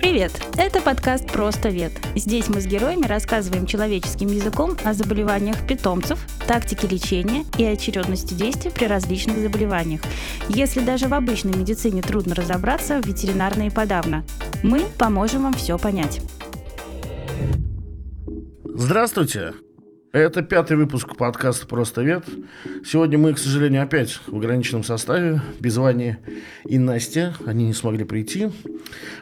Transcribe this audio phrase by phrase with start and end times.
[0.00, 0.32] Привет!
[0.56, 1.92] Это подкаст «Просто вет».
[2.16, 8.70] Здесь мы с героями рассказываем человеческим языком о заболеваниях питомцев, тактике лечения и очередности действий
[8.70, 10.00] при различных заболеваниях.
[10.48, 14.24] Если даже в обычной медицине трудно разобраться, в ветеринарной подавно.
[14.62, 16.22] Мы поможем вам все понять.
[18.64, 19.52] Здравствуйте!
[20.12, 22.24] Это пятый выпуск подкаста «Просто вет».
[22.84, 26.16] Сегодня мы, к сожалению, опять в ограниченном составе, без Вани
[26.64, 27.36] и Настя.
[27.46, 28.48] Они не смогли прийти.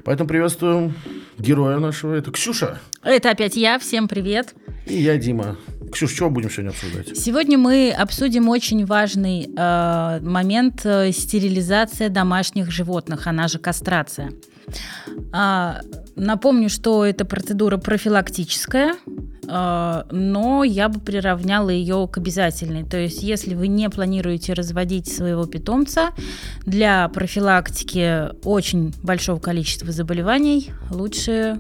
[0.03, 0.95] Поэтому приветствуем
[1.37, 2.15] героя нашего.
[2.15, 2.79] Это Ксюша.
[3.03, 3.79] Это опять я.
[3.79, 4.55] Всем привет.
[4.87, 5.59] И я, Дима.
[5.93, 7.19] Ксюш, что будем сегодня обсуждать?
[7.19, 14.31] Сегодня мы обсудим очень важный э, момент э, стерилизация домашних животных, она же кастрация.
[15.33, 15.81] А,
[16.17, 18.95] напомню, что это процедура профилактическая,
[19.49, 22.85] а, но я бы приравняла ее к обязательной.
[22.85, 26.11] То есть, если вы не планируете разводить своего питомца
[26.67, 31.59] для профилактики очень большого количества заболеваний, лучше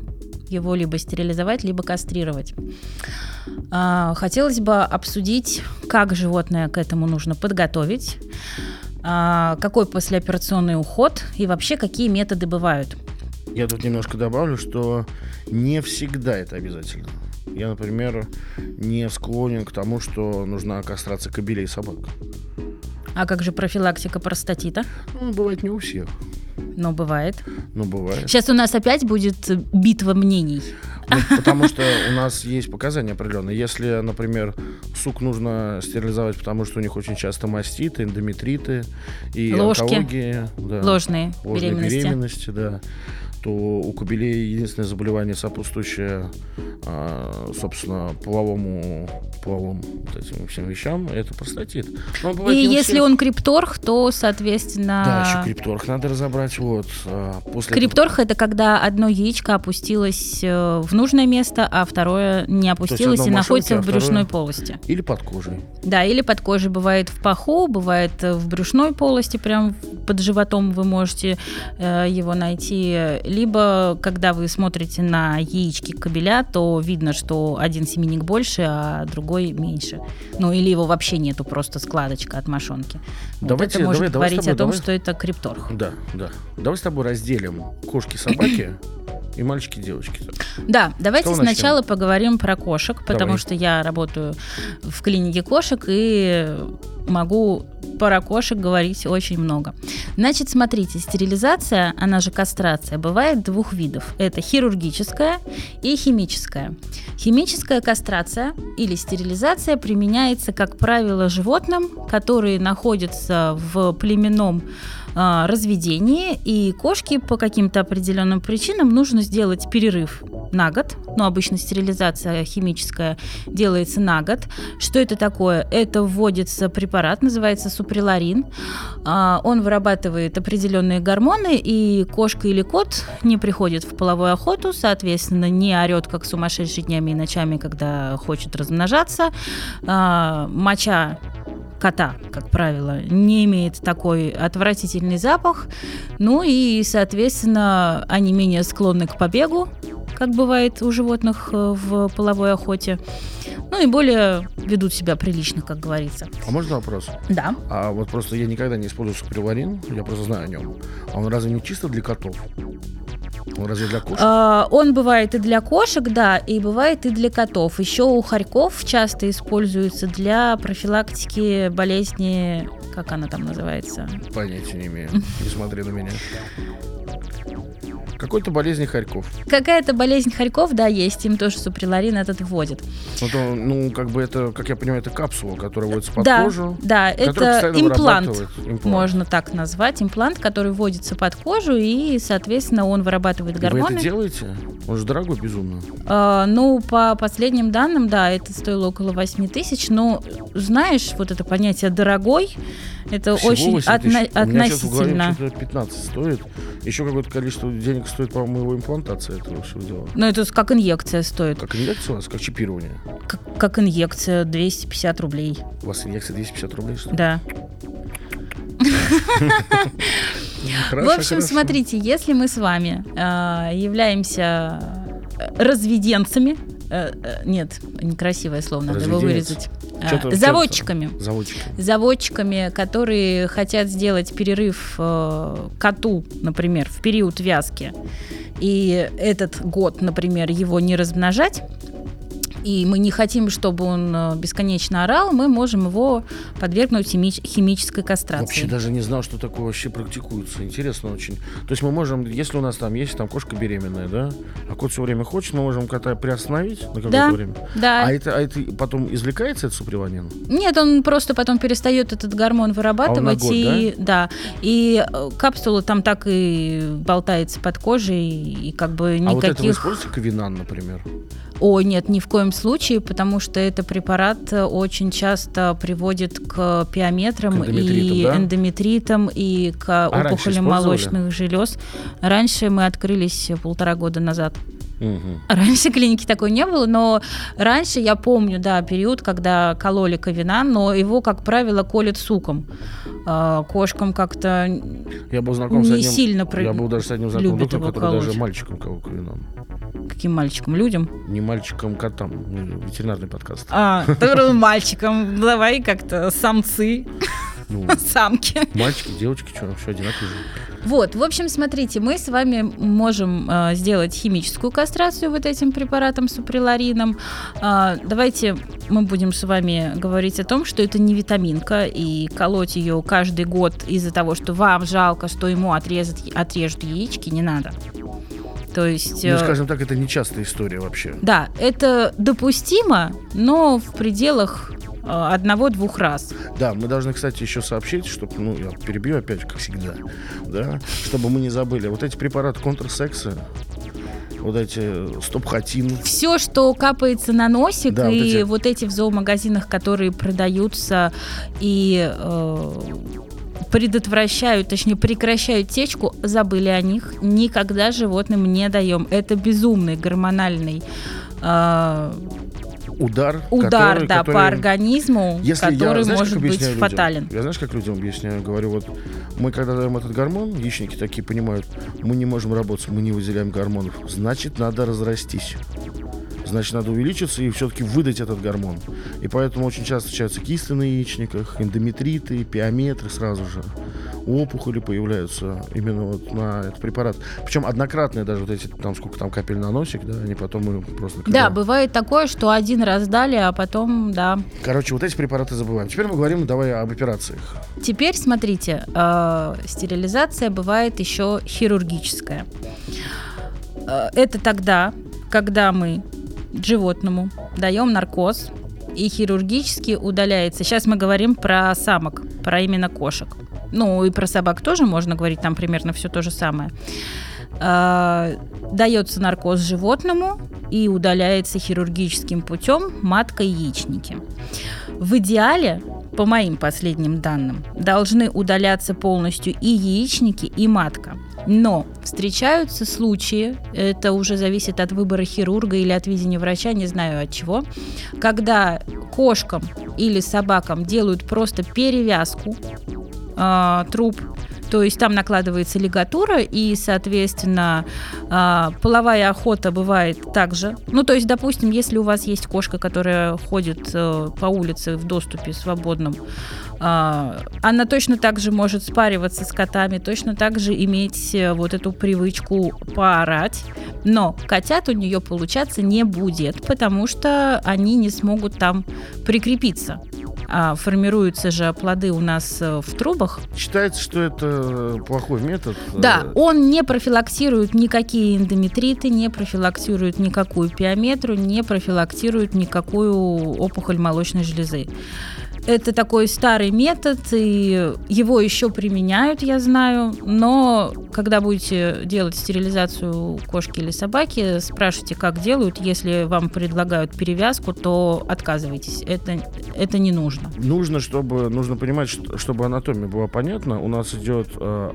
[0.48, 2.54] его либо стерилизовать, либо кастрировать.
[3.70, 8.18] А, хотелось бы обсудить, как животное к этому нужно подготовить,
[9.02, 12.96] какой послеоперационный уход и вообще какие методы бывают.
[13.54, 15.06] Я тут немножко добавлю, что
[15.50, 17.08] не всегда это обязательно.
[17.46, 18.26] Я, например,
[18.58, 21.96] не склонен к тому, что нужна кастрация кобелей и собак.
[23.14, 24.84] А как же профилактика простатита?
[25.20, 26.06] Ну, бывает не у всех.
[26.76, 27.36] Но бывает.
[27.74, 28.28] Ну, бывает.
[28.28, 30.62] Сейчас у нас опять будет битва мнений.
[31.10, 33.56] Ну, потому что у нас есть показания определенные.
[33.56, 34.54] Если, например,
[34.96, 38.84] сук нужно стерилизовать, потому что у них очень часто маститы, эндометриты
[39.34, 39.82] и Ложки.
[39.82, 40.48] онкология.
[40.56, 41.96] Да, Ложные, ложные беременности.
[41.96, 42.80] беременности, да
[43.42, 46.30] то у кобелей единственное заболевание, сопутствующее,
[46.86, 49.08] а, собственно, половому,
[49.44, 51.86] половым вот этим всем вещам, это простатит.
[52.22, 53.04] Но И не если всех.
[53.04, 55.02] он крипторх, то, соответственно...
[55.04, 56.58] Да, еще крипторх надо разобрать.
[56.58, 62.44] Вот, а, после Крипторх это когда одно яичко опустилось э, в нужное место, а второе
[62.46, 64.80] не опустилось и находится машинке, в а брюшной второе- полости.
[64.86, 65.60] Или под кожей.
[65.82, 69.74] Да, или под кожей бывает в паху, бывает в брюшной полости, прям
[70.06, 71.38] под животом вы можете
[71.78, 73.18] э, его найти.
[73.28, 79.52] Либо, когда вы смотрите на яички кобеля, то видно, что один семенник больше, а другой
[79.52, 80.00] меньше.
[80.38, 82.98] Ну, или его вообще нету, просто складочка от мошонки.
[83.40, 84.82] Вот Давайте- это может давай- давай говорить тобой, о том, давай.
[84.82, 85.70] что это крипторх.
[85.72, 86.30] Да, да.
[86.56, 88.72] Давай с тобой разделим кошки-собаки
[89.38, 90.20] и мальчики-девочки.
[90.66, 91.44] Да, давайте начнем?
[91.46, 93.38] сначала поговорим про кошек, потому Давай.
[93.38, 94.34] что я работаю
[94.82, 96.56] в клинике кошек и
[97.06, 97.64] могу
[97.98, 99.74] про кошек говорить очень много.
[100.16, 104.14] Значит, смотрите, стерилизация, она же кастрация, бывает двух видов.
[104.18, 105.38] Это хирургическая
[105.82, 106.74] и химическая.
[107.16, 114.62] Химическая кастрация или стерилизация применяется, как правило, животным, которые находятся в племенном
[115.14, 120.96] а, разведении, и кошке по каким-то определенным причинам нужно сделать перерыв на год.
[121.16, 123.16] Ну, обычно стерилизация химическая
[123.46, 124.40] делается на год.
[124.78, 125.66] Что это такое?
[125.70, 128.46] Это вводится препарат, называется суприларин.
[129.04, 135.50] А, Он вырабатывает определенные гормоны, и кошка или кот не приходит в половую охоту, соответственно,
[135.50, 139.30] не орет как сумасшедший днями и ночами, когда хочет размножаться.
[139.86, 141.18] А, Моча
[141.78, 145.66] кота, как правило, не имеет такой отвратительный запах.
[146.18, 149.68] Ну и, соответственно, они менее склонны к побегу,
[150.16, 152.98] как бывает у животных э, в половой охоте.
[153.70, 156.26] Ну и более ведут себя прилично, как говорится.
[156.46, 157.08] А можно вопрос?
[157.28, 157.54] Да.
[157.70, 160.76] А вот просто я никогда не использую суприварин, я просто знаю о нем.
[161.12, 162.36] А он разве не чисто для котов?
[163.56, 164.18] Он разве для кошек?
[164.20, 167.80] А, Он бывает и для кошек, да, и бывает и для котов.
[167.80, 174.08] Еще у хорьков часто используется для профилактики болезни, как она там называется?
[174.34, 175.10] Понятия не имею.
[175.12, 176.10] Не смотри на меня.
[178.18, 179.26] Какой-то болезни хорьков.
[179.48, 182.82] Какая-то болезнь хорьков, да, есть, им тоже суприларин этот вводит.
[183.20, 186.42] Ну, то, ну, как бы это, как я понимаю, это капсула, которая вводится под да,
[186.42, 186.76] кожу.
[186.82, 188.28] да, это имплант,
[188.64, 188.84] имплант.
[188.84, 193.94] можно так назвать, имплант, который вводится под кожу и, соответственно, он вырабатывает И Вы гормоны.
[193.94, 194.56] это делаете?
[194.88, 195.80] Он же дорогой безумно.
[196.06, 200.22] А, ну, по последним данным, да, это стоило около 8 тысяч, но
[200.54, 202.56] знаешь, вот это понятие дорогой,
[203.10, 204.30] это Всего очень 8 отно- тысяч.
[204.34, 205.34] У меня сейчас в голове относительно.
[205.34, 206.40] что-то 15 стоит.
[206.84, 210.08] Еще какое-то количество денег стоит, по-моему, его имплантация этого всего дела.
[210.14, 211.60] Ну, это как инъекция стоит.
[211.60, 212.98] Как инъекция у нас, как чипирование.
[213.26, 215.58] Как, как инъекция 250 рублей.
[215.82, 217.16] У вас инъекция 250 рублей стоит?
[217.16, 217.40] Да.
[220.90, 221.46] Хорошо, в общем, хорошо.
[221.46, 224.80] смотрите, если мы с вами э, являемся
[225.38, 226.56] э, разведенцами,
[226.90, 229.68] э, э, нет, некрасивое слово, надо его вырезать.
[230.00, 231.10] А, заводчиками.
[231.20, 231.60] Заводчики.
[231.76, 237.92] Заводчиками, которые хотят сделать перерыв э, коту, например, в период вязки,
[238.60, 241.62] и этот год, например, его не размножать,
[242.68, 246.22] и мы не хотим, чтобы он э, бесконечно орал, мы можем его
[246.60, 248.44] подвергнуть хими- химической кастрации.
[248.44, 250.62] Вообще даже не знал, что такое вообще практикуется.
[250.62, 251.36] Интересно очень.
[251.36, 254.30] То есть мы можем, если у нас там есть там кошка беременная, да,
[254.70, 257.30] а кот все время хочет, мы можем кота приостановить на какое-то Да.
[257.30, 257.54] время.
[257.74, 258.04] Да.
[258.06, 260.28] А это, а это потом извлекается, это суприванин?
[260.48, 263.40] Нет, он просто потом перестает этот гормон вырабатывать.
[263.40, 264.28] год, и, да?
[264.60, 269.54] и э, капсула там так и болтается под кожей, и как бы А вот это
[269.54, 269.70] вы никаких...
[269.70, 271.00] используете ковинан, например?
[271.60, 276.86] О, нет, ни в коем случае, потому что это препарат э, очень часто приводит к
[276.92, 278.32] пиометрам К эндометритам, и да?
[278.32, 281.76] А эндометритам и к раньше опухолям молочных желез.
[282.20, 284.54] Раньше мы открылись полтора года назад.
[285.00, 285.40] Мгм.
[285.48, 287.20] Раньше клиники такой не было, но
[287.56, 292.66] раньше я помню, да, период, когда кололи ковинан, но его, как правило, колят суком.
[293.26, 294.66] А, Кошкам как-то
[295.30, 296.10] Я был знаком с Не одним...
[296.10, 298.24] сильно про- Я был даже с одним знакомым доктором, который колоть.
[298.26, 299.42] даже мальчиком колол ковинан.
[300.08, 301.08] каким мальчикам, людям.
[301.28, 302.30] Не мальчиком, котам.
[302.86, 303.66] Ветеринарный подкаст.
[303.70, 305.40] А, тоже мальчикам.
[305.40, 307.06] Давай как-то самцы,
[307.68, 308.60] Ну, самки.
[308.74, 310.36] мальчики, девочки, что, все одинаковые же.
[310.88, 316.28] Вот, в общем, смотрите, мы с вами можем э, сделать химическую кастрацию вот этим препаратом
[316.28, 317.18] суприларином.
[317.60, 318.56] А, давайте
[318.88, 323.44] мы будем с вами говорить о том, что это не витаминка, и колоть ее каждый
[323.44, 327.72] год из-за того, что вам жалко, что ему отрезать, отрежут яички, не надо.
[328.74, 329.24] То есть...
[329.24, 331.14] Ну, э, скажем так, это нечастая история вообще.
[331.20, 334.77] Да, это допустимо, но в пределах э,
[335.08, 336.30] одного-двух раз.
[336.58, 339.94] Да, мы должны, кстати, еще сообщить, чтобы, ну, я перебью опять, как всегда,
[340.46, 341.88] да, чтобы мы не забыли.
[341.88, 343.34] Вот эти препараты контрсекса,
[344.40, 348.90] вот эти стопхатин, Все, что капается на носик, Да, вот и эти- вот эти в
[348.90, 351.12] зоомагазинах, которые продаются
[351.60, 352.72] и э,
[353.70, 357.14] предотвращают, точнее прекращают течку, забыли о них.
[357.20, 359.06] Никогда животным не даем.
[359.10, 360.82] Это безумный гормональный
[361.42, 362.12] э,
[362.98, 366.78] удар, удар, который- да, который- по организму, Если который я, знаешь, может быть людям?
[366.78, 367.28] фатален.
[367.30, 368.42] Я знаешь, как людям объясняю?
[368.42, 368.86] Говорю, вот
[369.38, 371.66] мы когда даем этот гормон, яичники такие понимают,
[372.02, 373.94] мы не можем работать, мы не выделяем гормонов.
[374.08, 375.56] Значит, надо разрастись.
[376.48, 378.76] Значит, надо увеличиться и все-таки выдать этот гормон.
[379.20, 383.62] И поэтому очень часто встречаются кисты на яичниках, эндометриты, пиометры сразу же.
[384.26, 387.16] Опухоли появляются именно вот на этот препарат.
[387.44, 390.84] Причем однократные даже вот эти, там сколько там капель на носик, да, они потом и
[390.84, 391.18] просто...
[391.20, 394.38] Да, когда- бывает такое, что один раз дали, а потом, да.
[394.62, 395.88] Короче, вот эти препараты забываем.
[395.88, 397.40] Теперь мы говорим, давай об операциях.
[397.82, 402.44] Теперь смотрите, э, стерилизация бывает еще хирургическая.
[403.86, 404.92] Э, это тогда,
[405.30, 406.02] когда мы
[406.52, 408.50] животному даем наркоз
[408.96, 410.64] и хирургически удаляется.
[410.64, 413.28] Сейчас мы говорим про самок, про именно кошек.
[413.70, 416.70] Ну и про собак тоже можно говорить, там примерно все то же самое.
[417.60, 418.36] Э,
[418.72, 420.40] Дается наркоз животному
[420.70, 424.18] и удаляется хирургическим путем матка яичники.
[424.88, 425.80] В идеале,
[426.16, 431.16] по моим последним данным, должны удаляться полностью и яичники, и матка.
[431.46, 437.22] Но встречаются случаи, это уже зависит от выбора хирурга или от видения врача, не знаю
[437.24, 437.64] от чего,
[438.20, 438.80] когда
[439.12, 439.62] кошкам
[439.96, 442.56] или собакам делают просто перевязку
[443.36, 444.20] а, труб,
[444.70, 447.84] то есть там накладывается лигатура, и, соответственно,
[448.30, 450.76] а, половая охота бывает также.
[450.88, 455.04] Ну, то есть, допустим, если у вас есть кошка, которая ходит э, по улице в
[455.04, 456.14] доступе свободном,
[456.80, 461.74] а, она точно так же может спариваться с котами, точно так же иметь э, вот
[461.74, 463.64] эту привычку поорать,
[464.04, 468.84] но котят у нее получаться не будет, потому что они не смогут там
[469.24, 470.00] прикрепиться.
[470.50, 475.76] А формируются же плоды у нас э, в трубах, Считается, что это плохой метод.
[475.94, 483.98] да, Э, он не профилактирует никакие эндометриты, не профилактирует никакую пиометру, не профилактирует никакую опухоль
[483.98, 484.88] молочной железы.
[485.68, 490.14] Это такой старый метод, и его еще применяют, я знаю.
[490.24, 495.76] Но когда будете делать стерилизацию кошки или собаки, спрашивайте, как делают.
[495.78, 499.02] Если вам предлагают перевязку, то отказывайтесь.
[499.06, 499.42] Это,
[499.76, 500.50] это не нужно.
[500.56, 503.78] Нужно, чтобы нужно понимать, что- чтобы анатомия была понятна.
[503.78, 504.92] У нас идет э,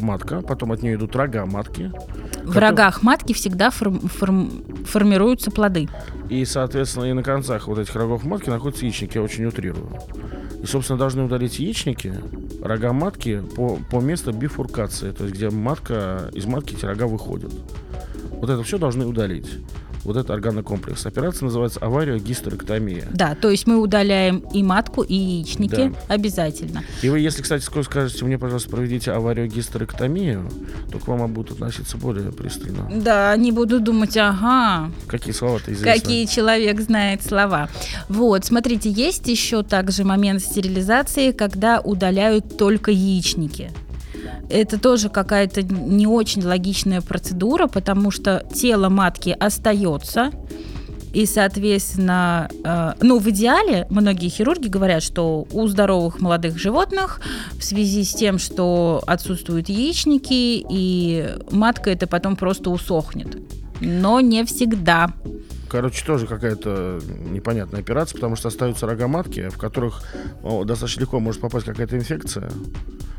[0.00, 1.92] матка, потом от нее идут рога матки.
[2.44, 5.88] В рогах матки всегда форм- форм- формируются плоды.
[6.28, 9.88] И, соответственно, и на концах вот этих рогов матки находятся яичники, я очень утрирую.
[10.62, 12.14] И, собственно, должны удалить яичники,
[12.62, 17.52] рога матки по, по месту бифуркации, то есть где матка, из матки эти рога выходят.
[18.30, 19.58] Вот это все должны удалить.
[20.04, 21.06] Вот этот органный комплекс.
[21.06, 23.08] Операция называется авариогистерэктомия.
[23.12, 26.14] Да, то есть мы удаляем и матку, и яичники да.
[26.14, 26.82] обязательно.
[27.02, 30.48] И вы, если, кстати, скажете мне, пожалуйста, проведите авариогистерэктомию,
[30.92, 32.90] то к вам будут относиться более пристально.
[32.94, 34.90] Да, они будут думать, ага.
[35.06, 36.00] Какие слова-то известны.
[36.00, 37.68] Какие человек знает слова.
[38.08, 43.70] Вот, смотрите, есть еще также момент стерилизации, когда удаляют только яичники
[44.48, 50.32] это тоже какая-то не очень логичная процедура, потому что тело матки остается,
[51.14, 57.20] и, соответственно, э, ну, в идеале многие хирурги говорят, что у здоровых молодых животных
[57.52, 63.36] в связи с тем, что отсутствуют яичники, и матка это потом просто усохнет.
[63.80, 65.12] Но не всегда.
[65.74, 67.00] Короче, тоже какая-то
[67.32, 70.04] непонятная операция, потому что остаются рога матки, в которых
[70.44, 72.48] о, достаточно легко может попасть какая-то инфекция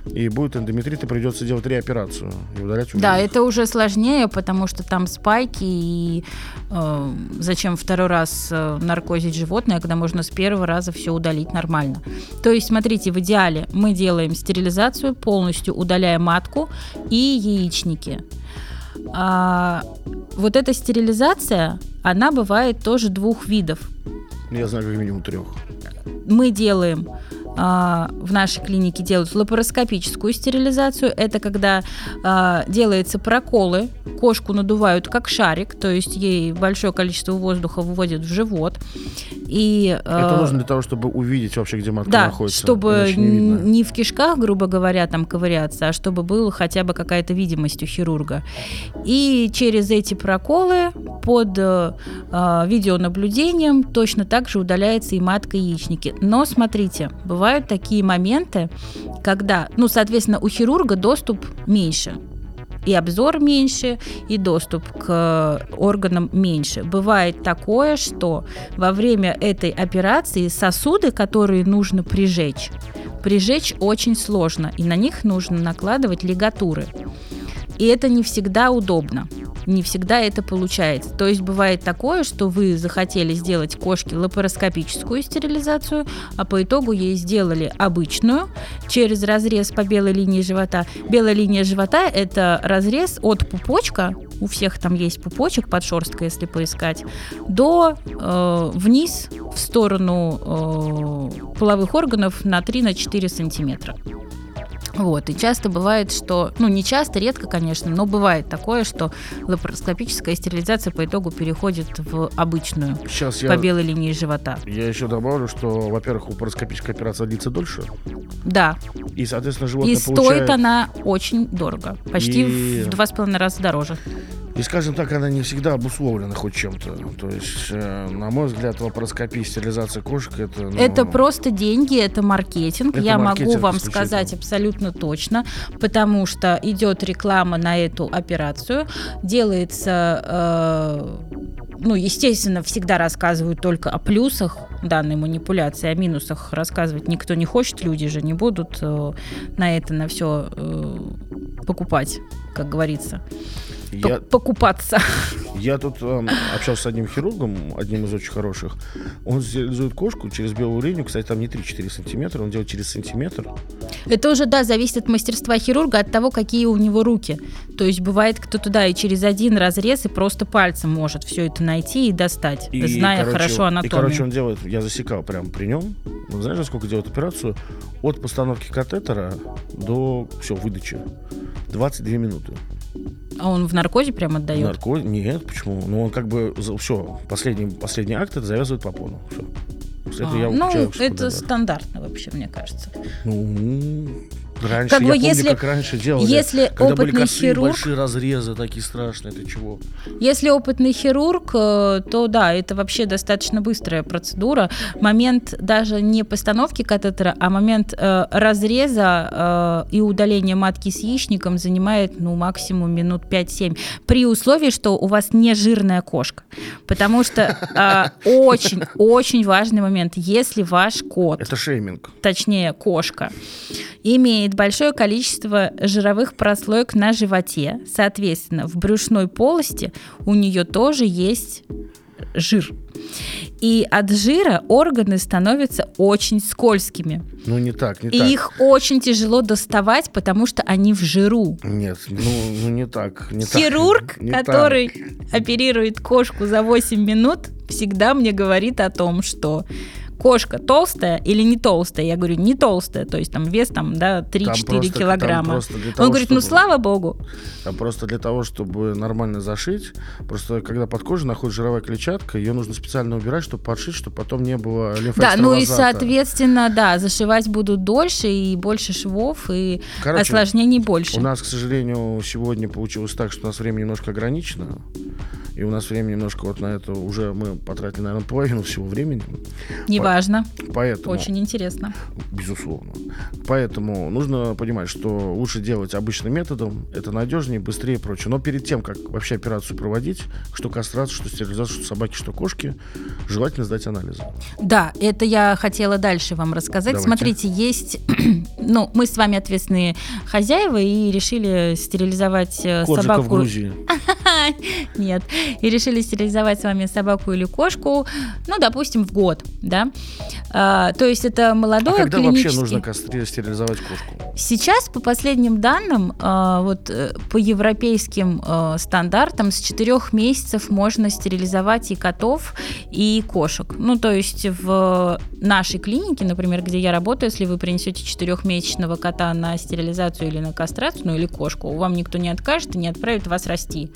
[0.05, 3.01] и будет эндометрит, и придется делать реоперацию и удалять уже.
[3.01, 6.23] Да, это уже сложнее, потому что там спайки, и
[6.71, 12.01] э, зачем второй раз э, наркозить животное, когда можно с первого раза все удалить нормально.
[12.41, 16.69] То есть, смотрите, в идеале мы делаем стерилизацию, полностью удаляя матку
[17.09, 18.23] и яичники.
[19.13, 19.83] А,
[20.35, 23.79] вот эта стерилизация, она бывает тоже двух видов.
[24.51, 25.47] Я знаю как минимум трех.
[26.25, 27.07] Мы делаем
[27.57, 31.13] а, в нашей клинике делают лапароскопическую стерилизацию.
[31.15, 31.81] Это когда
[32.23, 33.87] а, делаются проколы,
[34.19, 38.77] кошку надувают как шарик, то есть ей большое количество воздуха выводят в живот.
[39.47, 42.59] И, а, Это нужно для того, чтобы увидеть вообще, где матка да, находится.
[42.59, 47.33] чтобы не, не в кишках, грубо говоря, там ковыряться, а чтобы была хотя бы какая-то
[47.33, 48.43] видимость у хирурга.
[49.05, 50.91] И через эти проколы
[51.23, 51.93] под э,
[52.67, 56.13] видеонаблюдением точно так же удаляется и матка, яичники.
[56.21, 58.69] Но смотрите, бывают такие моменты,
[59.23, 62.15] когда, ну, соответственно, у хирурга доступ меньше
[62.85, 63.99] и обзор меньше,
[64.29, 66.83] и доступ к органам меньше.
[66.83, 68.45] Бывает такое, что
[68.77, 72.69] во время этой операции сосуды, которые нужно прижечь,
[73.23, 76.85] прижечь очень сложно, и на них нужно накладывать лигатуры.
[77.77, 79.27] И это не всегда удобно
[79.65, 81.11] не всегда это получается.
[81.11, 86.05] То есть бывает такое, что вы захотели сделать кошке лапароскопическую стерилизацию,
[86.37, 88.49] а по итогу ей сделали обычную
[88.87, 90.85] через разрез по белой линии живота.
[91.09, 96.45] Белая линия живота– это разрез от пупочка, у всех там есть пупочек под шерсткой, если
[96.45, 97.03] поискать,
[97.47, 103.95] до э, вниз в сторону э, половых органов на 3-4 сантиметра.
[104.97, 109.11] Вот, и часто бывает, что, ну не часто, редко, конечно, но бывает такое, что
[109.43, 114.57] лапароскопическая стерилизация по итогу переходит в обычную Сейчас по я, белой линии живота.
[114.65, 117.83] Я еще добавлю, что, во-первых, лапароскопическая операция длится дольше.
[118.43, 118.77] Да.
[119.15, 120.43] И, соответственно, животное И получает...
[120.43, 122.83] стоит она очень дорого, почти и...
[122.83, 123.97] в два с половиной раза дороже.
[124.55, 126.95] И, скажем так, она не всегда обусловлена хоть чем-то.
[127.19, 130.61] То есть, э, на мой взгляд, лапароскопия, стерилизация кошек это...
[130.61, 132.95] Ну, это просто деньги, это маркетинг.
[132.95, 135.45] Это Я маркетинг могу вам сказать абсолютно точно,
[135.79, 138.87] потому что идет реклама на эту операцию,
[139.23, 140.21] делается...
[140.25, 141.17] Э,
[141.77, 147.83] ну, естественно, всегда рассказывают только о плюсах данной манипуляции, о минусах рассказывать никто не хочет,
[147.83, 149.11] люди же не будут э,
[149.57, 150.97] на это, на все э,
[151.65, 152.17] покупать,
[152.53, 153.21] как говорится
[153.97, 154.99] я, покупаться.
[155.57, 158.75] Я тут э, общался с одним хирургом, одним из очень хороших.
[159.25, 161.05] Он стерилизует кошку через белую линию.
[161.05, 163.47] Кстати, там не 3-4 сантиметра, он делает через сантиметр.
[164.05, 167.39] Это уже, да, зависит от мастерства хирурга, от того, какие у него руки.
[167.77, 171.63] То есть бывает, кто туда и через один разрез и просто пальцем может все это
[171.63, 173.87] найти и достать, и, зная короче, хорошо анатомию.
[173.87, 175.95] И, короче, он делает, я засекал прямо при нем.
[176.29, 177.55] Ну, знаешь, сколько делает операцию?
[178.01, 179.33] От постановки катетера
[179.73, 180.97] до все, выдачи.
[181.69, 182.53] 22 минуты.
[183.39, 184.65] А он в наркозе прям отдает?
[184.65, 185.03] Наркоз?
[185.03, 185.83] Нет, почему?
[185.85, 189.19] Ну, он как бы, все, последний, последний акт это завязывает попону.
[190.11, 190.27] Все.
[190.27, 192.89] А, я ну, это стандартно вообще, мне кажется.
[193.25, 194.07] Ну,
[194.65, 196.25] Раньше, как бы, помню, если, как раньше делали.
[196.25, 199.79] Если когда опытный были косые, хирург, большие разрезы такие страшные, это чего?
[200.19, 204.69] Если опытный хирург, э, то да, это вообще достаточно быстрая процедура.
[204.99, 211.57] Момент даже не постановки катетера, а момент э, разреза э, и удаления матки с яичником
[211.57, 216.43] занимает ну максимум минут 5-7 при условии, что у вас не жирная кошка,
[216.87, 223.29] потому что э, очень очень важный момент, если ваш кот, это шейминг, точнее кошка
[224.03, 227.79] имеет большое количество жировых прослоек на животе.
[227.93, 229.93] Соответственно, в брюшной полости
[230.25, 231.63] у нее тоже есть
[232.33, 232.73] жир.
[233.61, 237.23] И от жира органы становятся очень скользкими.
[237.45, 238.29] Ну, не так, не и так.
[238.29, 241.57] их очень тяжело доставать, потому что они в жиру.
[241.63, 242.19] Нет, ну,
[242.63, 243.31] ну не так.
[243.31, 245.41] Не Хирург, так, не который так.
[245.41, 249.65] оперирует кошку за 8 минут, всегда мне говорит о том, что
[250.19, 252.05] кошка толстая или не толстая?
[252.05, 255.59] Я говорю, не толстая, то есть там вес там, да, 3-4 Там просто- там килограмма.
[255.69, 257.17] для Он того, говорит, ну чтобы- слава богу.
[257.77, 259.93] Просто для того, чтобы нормально зашить,
[260.27, 264.43] просто когда под кожей находится жировая клетчатка, ее нужно специально убирать, чтобы подшить, чтобы потом
[264.43, 270.21] не было Да, ну и соответственно, да, зашивать будут дольше и больше швов, и Короче,
[270.23, 271.17] осложнений больше.
[271.17, 274.79] У нас, к сожалению, сегодня получилось так, что у нас время немножко ограничено.
[275.55, 279.23] И у нас время немножко вот на это уже мы потратили, наверное, половину всего времени.
[279.87, 281.93] Неважно, Поэтому, очень интересно.
[282.31, 282.91] безусловно.
[283.47, 286.85] Поэтому нужно понимать, что лучше делать обычным методом.
[286.93, 288.29] Это надежнее, быстрее и прочее.
[288.29, 292.75] Но перед тем, как вообще операцию проводить, что кастрацию, что стерилизацию, что собаки, что кошки,
[293.29, 294.23] желательно сдать анализы.
[294.61, 296.95] Да, это я хотела дальше вам рассказать.
[296.95, 297.07] Давайте.
[297.07, 297.99] Смотрите, есть,
[298.59, 299.95] ну, мы с вами ответственные
[300.25, 303.35] хозяева и решили стерилизовать э, Коджика в собаку.
[303.35, 303.73] Грузии.
[304.95, 305.23] Нет,
[305.61, 308.05] и решили стерилизовать с вами собаку или кошку,
[308.47, 309.91] ну, допустим, в год, да.
[310.51, 312.81] А, то есть это А молодое когда вообще нужно
[313.25, 314.33] стерилизовать кошку?
[314.37, 321.09] Сейчас, по последним данным, а, вот э, по европейским э, стандартам, с 4 месяцев можно
[321.09, 322.53] стерилизовать и котов,
[322.91, 323.73] и кошек.
[323.77, 329.33] Ну, то есть в нашей клинике, например, где я работаю, если вы принесете 4-месячного кота
[329.33, 333.27] на стерилизацию или на кастрацию, ну или кошку, вам никто не откажет и не отправит
[333.27, 333.89] вас расти.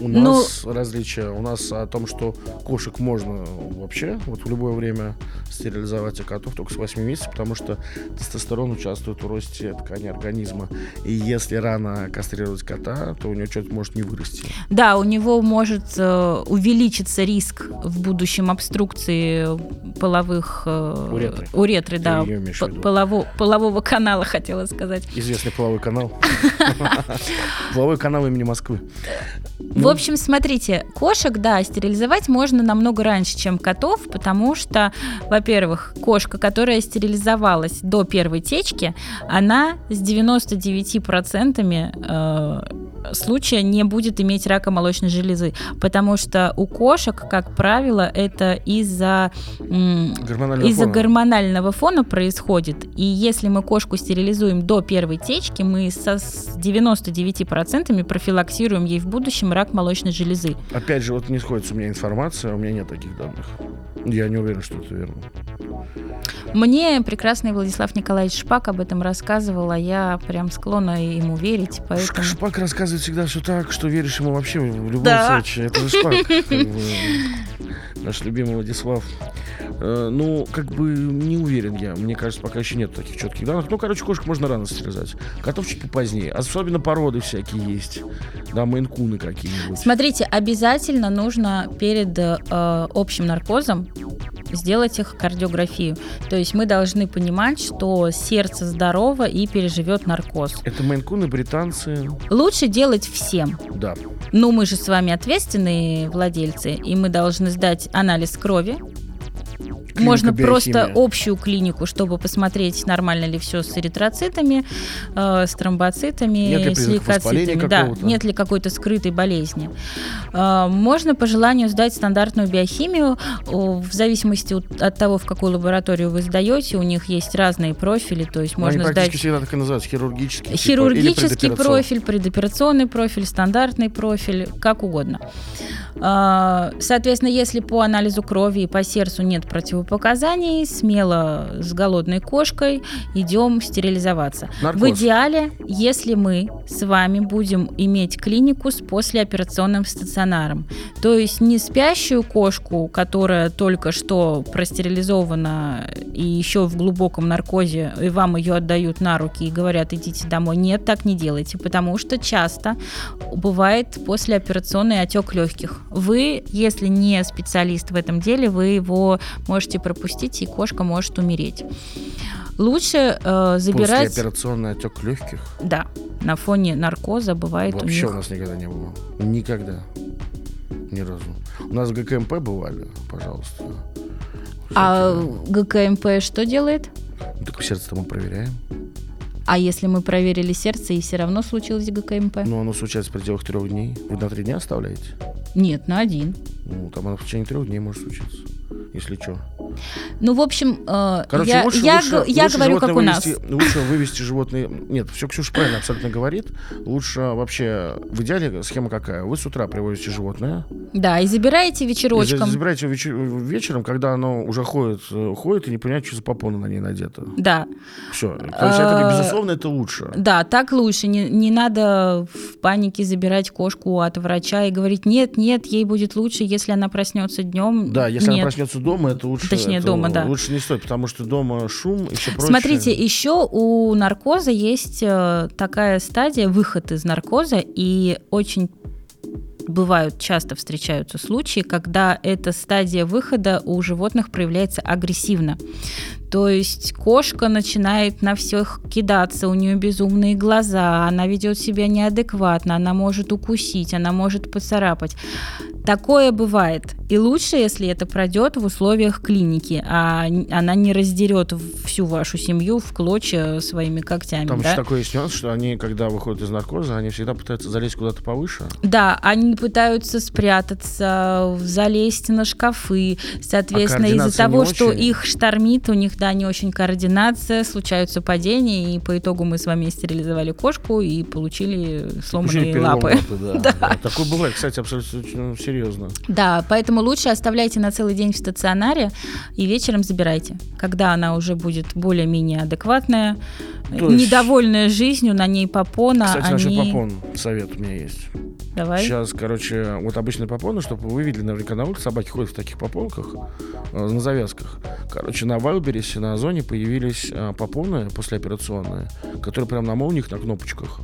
[0.00, 1.28] У Ну- нас различия.
[1.30, 2.32] У нас о том, что
[2.64, 3.44] кошек можно
[3.76, 5.14] вообще вот в любое время
[5.50, 7.78] стерилизовать, а котов только с 8 месяцев, потому что
[8.18, 10.68] тестостерон участвует в росте ткани организма.
[11.04, 14.44] И если рано кастрировать кота, то у него что-то может не вырасти.
[14.70, 19.48] Да, у него может э, увеличиться риск в будущем обструкции
[19.98, 20.64] половых...
[20.66, 21.48] э, Уретры.
[21.52, 22.22] уретры, да.
[22.22, 22.80] п- виду?
[22.82, 25.08] полово- полового канала, хотела сказать.
[25.14, 26.12] Известный половой канал.
[27.74, 28.80] Половой канал имени Москвы.
[29.58, 29.88] В Ну.
[29.90, 34.92] общем, смотрите, кошек, да, стерилизовать можно намного раньше, чем котов, потому что,
[35.28, 38.94] во-первых, кошка, которая стерилизовалась до первой течки,
[39.28, 42.60] она с 99% э,
[43.12, 49.32] случая не будет иметь рака молочной железы, потому что у кошек, как правило, это из-за
[49.58, 50.94] Гормонального из-за фона.
[50.94, 52.84] гормонального фона происходит.
[52.96, 59.06] И если мы кошку стерилизуем до первой течки, мы со с 99% профилаксируем ей в
[59.06, 60.56] будущем рак молочной железы.
[60.72, 63.46] Опять же, вот не сходится у меня информация, у меня нет таких данных.
[64.04, 65.16] Я не уверен, что это верно.
[66.54, 72.22] Мне прекрасный Владислав Николаевич Шпак об этом рассказывал, а я прям склонна ему верить, поэтому...
[72.22, 75.34] Шпак рассказывает всегда все так, что веришь ему вообще в любом Да.
[75.40, 75.66] случае.
[75.66, 76.72] Это же бы,
[78.02, 79.02] Наш любимый Владислав.
[79.80, 81.94] Э, Ну, как бы не уверен я.
[81.96, 83.66] Мне кажется, пока еще нет таких четких данных.
[83.70, 85.14] Ну, короче, кошек можно рано стерилизовать.
[85.42, 86.30] Котов чуть попозднее.
[86.32, 88.00] Особенно породы всякие есть.
[88.54, 89.78] Да, мейнкуны какие-нибудь.
[89.78, 92.36] Смотрите, обязательно нужно перед э,
[92.94, 93.88] общим наркозом
[94.52, 95.96] сделать их кардиографию.
[96.30, 100.54] То есть мы должны понимать, что сердце здорово и переживет наркоз.
[100.62, 102.08] Это мейнкуны, британцы.
[102.30, 103.58] Лучше делать всем.
[103.74, 103.94] Да.
[104.32, 108.78] Ну, мы же с вами ответственные владельцы, и мы должны сдать анализ крови.
[109.98, 114.64] Можно просто общую клинику, чтобы посмотреть, нормально ли все с эритроцитами,
[115.14, 117.66] э, с тромбоцитами, Нет с лейкоцитами.
[117.66, 119.70] Да, нет ли какой-то скрытой болезни.
[120.32, 126.22] Э, можно по желанию сдать стандартную биохимию, в зависимости от, того, в какую лабораторию вы
[126.22, 126.76] сдаете.
[126.76, 129.88] У них есть разные профили, то есть Они можно практически сдать всегда так и называются.
[129.88, 130.52] Хирургический.
[130.52, 131.56] типа, Хирургический предоперационный.
[131.56, 135.20] профиль, предоперационный профиль, стандартный профиль, как угодно.
[136.00, 139.85] А, Соответственно, если по анализу крови и по сердцу нет противопоказаний,
[140.66, 142.82] смело с голодной кошкой
[143.14, 144.48] идем стерилизоваться.
[144.62, 144.82] Наркоз.
[144.82, 150.66] В идеале, если мы с вами будем иметь клинику с послеоперационным стационаром,
[151.02, 158.08] то есть не спящую кошку, которая только что простерилизована и еще в глубоком наркозе, и
[158.08, 160.56] вам ее отдают на руки и говорят, идите домой.
[160.56, 162.76] Нет, так не делайте, потому что часто
[163.34, 165.82] бывает послеоперационный отек легких.
[165.90, 169.18] Вы, если не специалист в этом деле, вы его
[169.48, 171.64] можете пропустить, и кошка может умереть.
[172.58, 174.08] Лучше э, забирать...
[174.08, 175.40] Послеоперационный отек легких.
[175.60, 175.86] Да,
[176.22, 178.16] на фоне наркоза бывает Вообще у у них...
[178.16, 178.92] нас никогда не было.
[179.18, 179.82] Никогда.
[180.90, 181.24] Ни разу.
[181.60, 183.64] У нас ГКМП бывали, пожалуйста.
[184.74, 185.64] А Всякие.
[185.64, 186.88] ГКМП что делает?
[187.38, 188.50] Ну, Так сердце-то мы проверяем.
[189.46, 192.38] А если мы проверили сердце и все равно случилось ГКМП?
[192.46, 193.96] Ну, оно случается в пределах трех дней.
[194.08, 195.04] Вы на три дня оставляете?
[195.54, 196.34] Нет, на один.
[196.64, 198.38] Ну, там оно в течение трех дней может случиться
[198.96, 199.38] если что.
[200.20, 203.24] Ну, в общем, э, Короче, я, лучше, я, лучше, я лучше говорю, как у нас.
[203.24, 204.68] Вывести, лучше вывести животные...
[204.68, 206.46] Нет, все Ксюша правильно абсолютно говорит.
[206.84, 209.24] Лучше вообще, в идеале схема какая?
[209.24, 210.66] Вы с утра привозите животное.
[210.92, 212.48] Да, и забираете вечерочком.
[212.48, 216.22] И забираете вечер, вечером, когда оно уже ходит, э, ходит и не понимает, что за
[216.22, 217.24] попона на ней надето.
[217.36, 217.66] Да.
[218.12, 218.36] Все.
[218.36, 220.12] То есть это, э, безусловно, это лучше.
[220.16, 221.06] Да, так лучше.
[221.06, 226.16] Не, не надо в панике забирать кошку от врача и говорить, нет, нет, ей будет
[226.16, 227.92] лучше, если она проснется днем.
[227.92, 228.34] Да, если нет.
[228.34, 229.48] она проснется дома, это лучше.
[229.48, 230.24] Точнее, это дома, да.
[230.24, 232.48] Лучше не стоит, потому что дома шум и все прочее.
[232.48, 238.70] Смотрите, еще у наркоза есть э, такая стадия, выход из наркоза, и очень
[239.68, 245.58] бывают, часто встречаются случаи, когда эта стадия выхода у животных проявляется агрессивно.
[246.30, 252.76] То есть кошка начинает на всех кидаться, у нее безумные глаза, она ведет себя неадекватно,
[252.76, 255.16] она может укусить, она может поцарапать.
[255.86, 256.96] Такое бывает.
[257.08, 262.80] И лучше, если это пройдет в условиях клиники, а она не раздерет всю вашу семью
[262.80, 264.48] в клочья своими когтями.
[264.48, 264.70] Там да?
[264.70, 268.24] еще такой есть нюанс, что они, когда выходят из наркоза, они всегда пытаются залезть куда-то
[268.24, 268.64] повыше.
[268.82, 273.18] Да, они пытаются спрятаться, залезть на шкафы.
[273.40, 275.04] Соответственно, а из-за того, что очень...
[275.04, 279.66] их штормит, у них, да, не очень координация, случаются падения, и по итогу мы с
[279.66, 283.06] вами стерилизовали кошку и получили сломанные получили лапы.
[283.06, 283.74] лапы да, да.
[283.80, 283.96] Да.
[284.02, 286.08] Такое бывает, кстати, абсолютно серьезно серьезно.
[286.28, 289.10] Да, поэтому лучше оставляйте на целый день в стационаре
[289.56, 290.58] и вечером забирайте.
[290.78, 293.36] Когда она уже будет более-менее адекватная,
[293.90, 294.26] есть...
[294.26, 296.26] недовольная жизнью, на ней попона.
[296.26, 296.52] Кстати, они...
[296.52, 298.28] насчет попон совет у меня есть.
[298.76, 299.02] Давай.
[299.02, 302.76] Сейчас, короче, вот обычные попоны, чтобы вы видели, наверняка на улице собаки ходят в таких
[302.76, 303.28] попонках,
[303.92, 304.80] э, на завязках.
[305.10, 309.08] Короче, на Вайлберисе, на Озоне появились э, попоны послеоперационные,
[309.42, 311.00] которые прям на молниях, на кнопочках.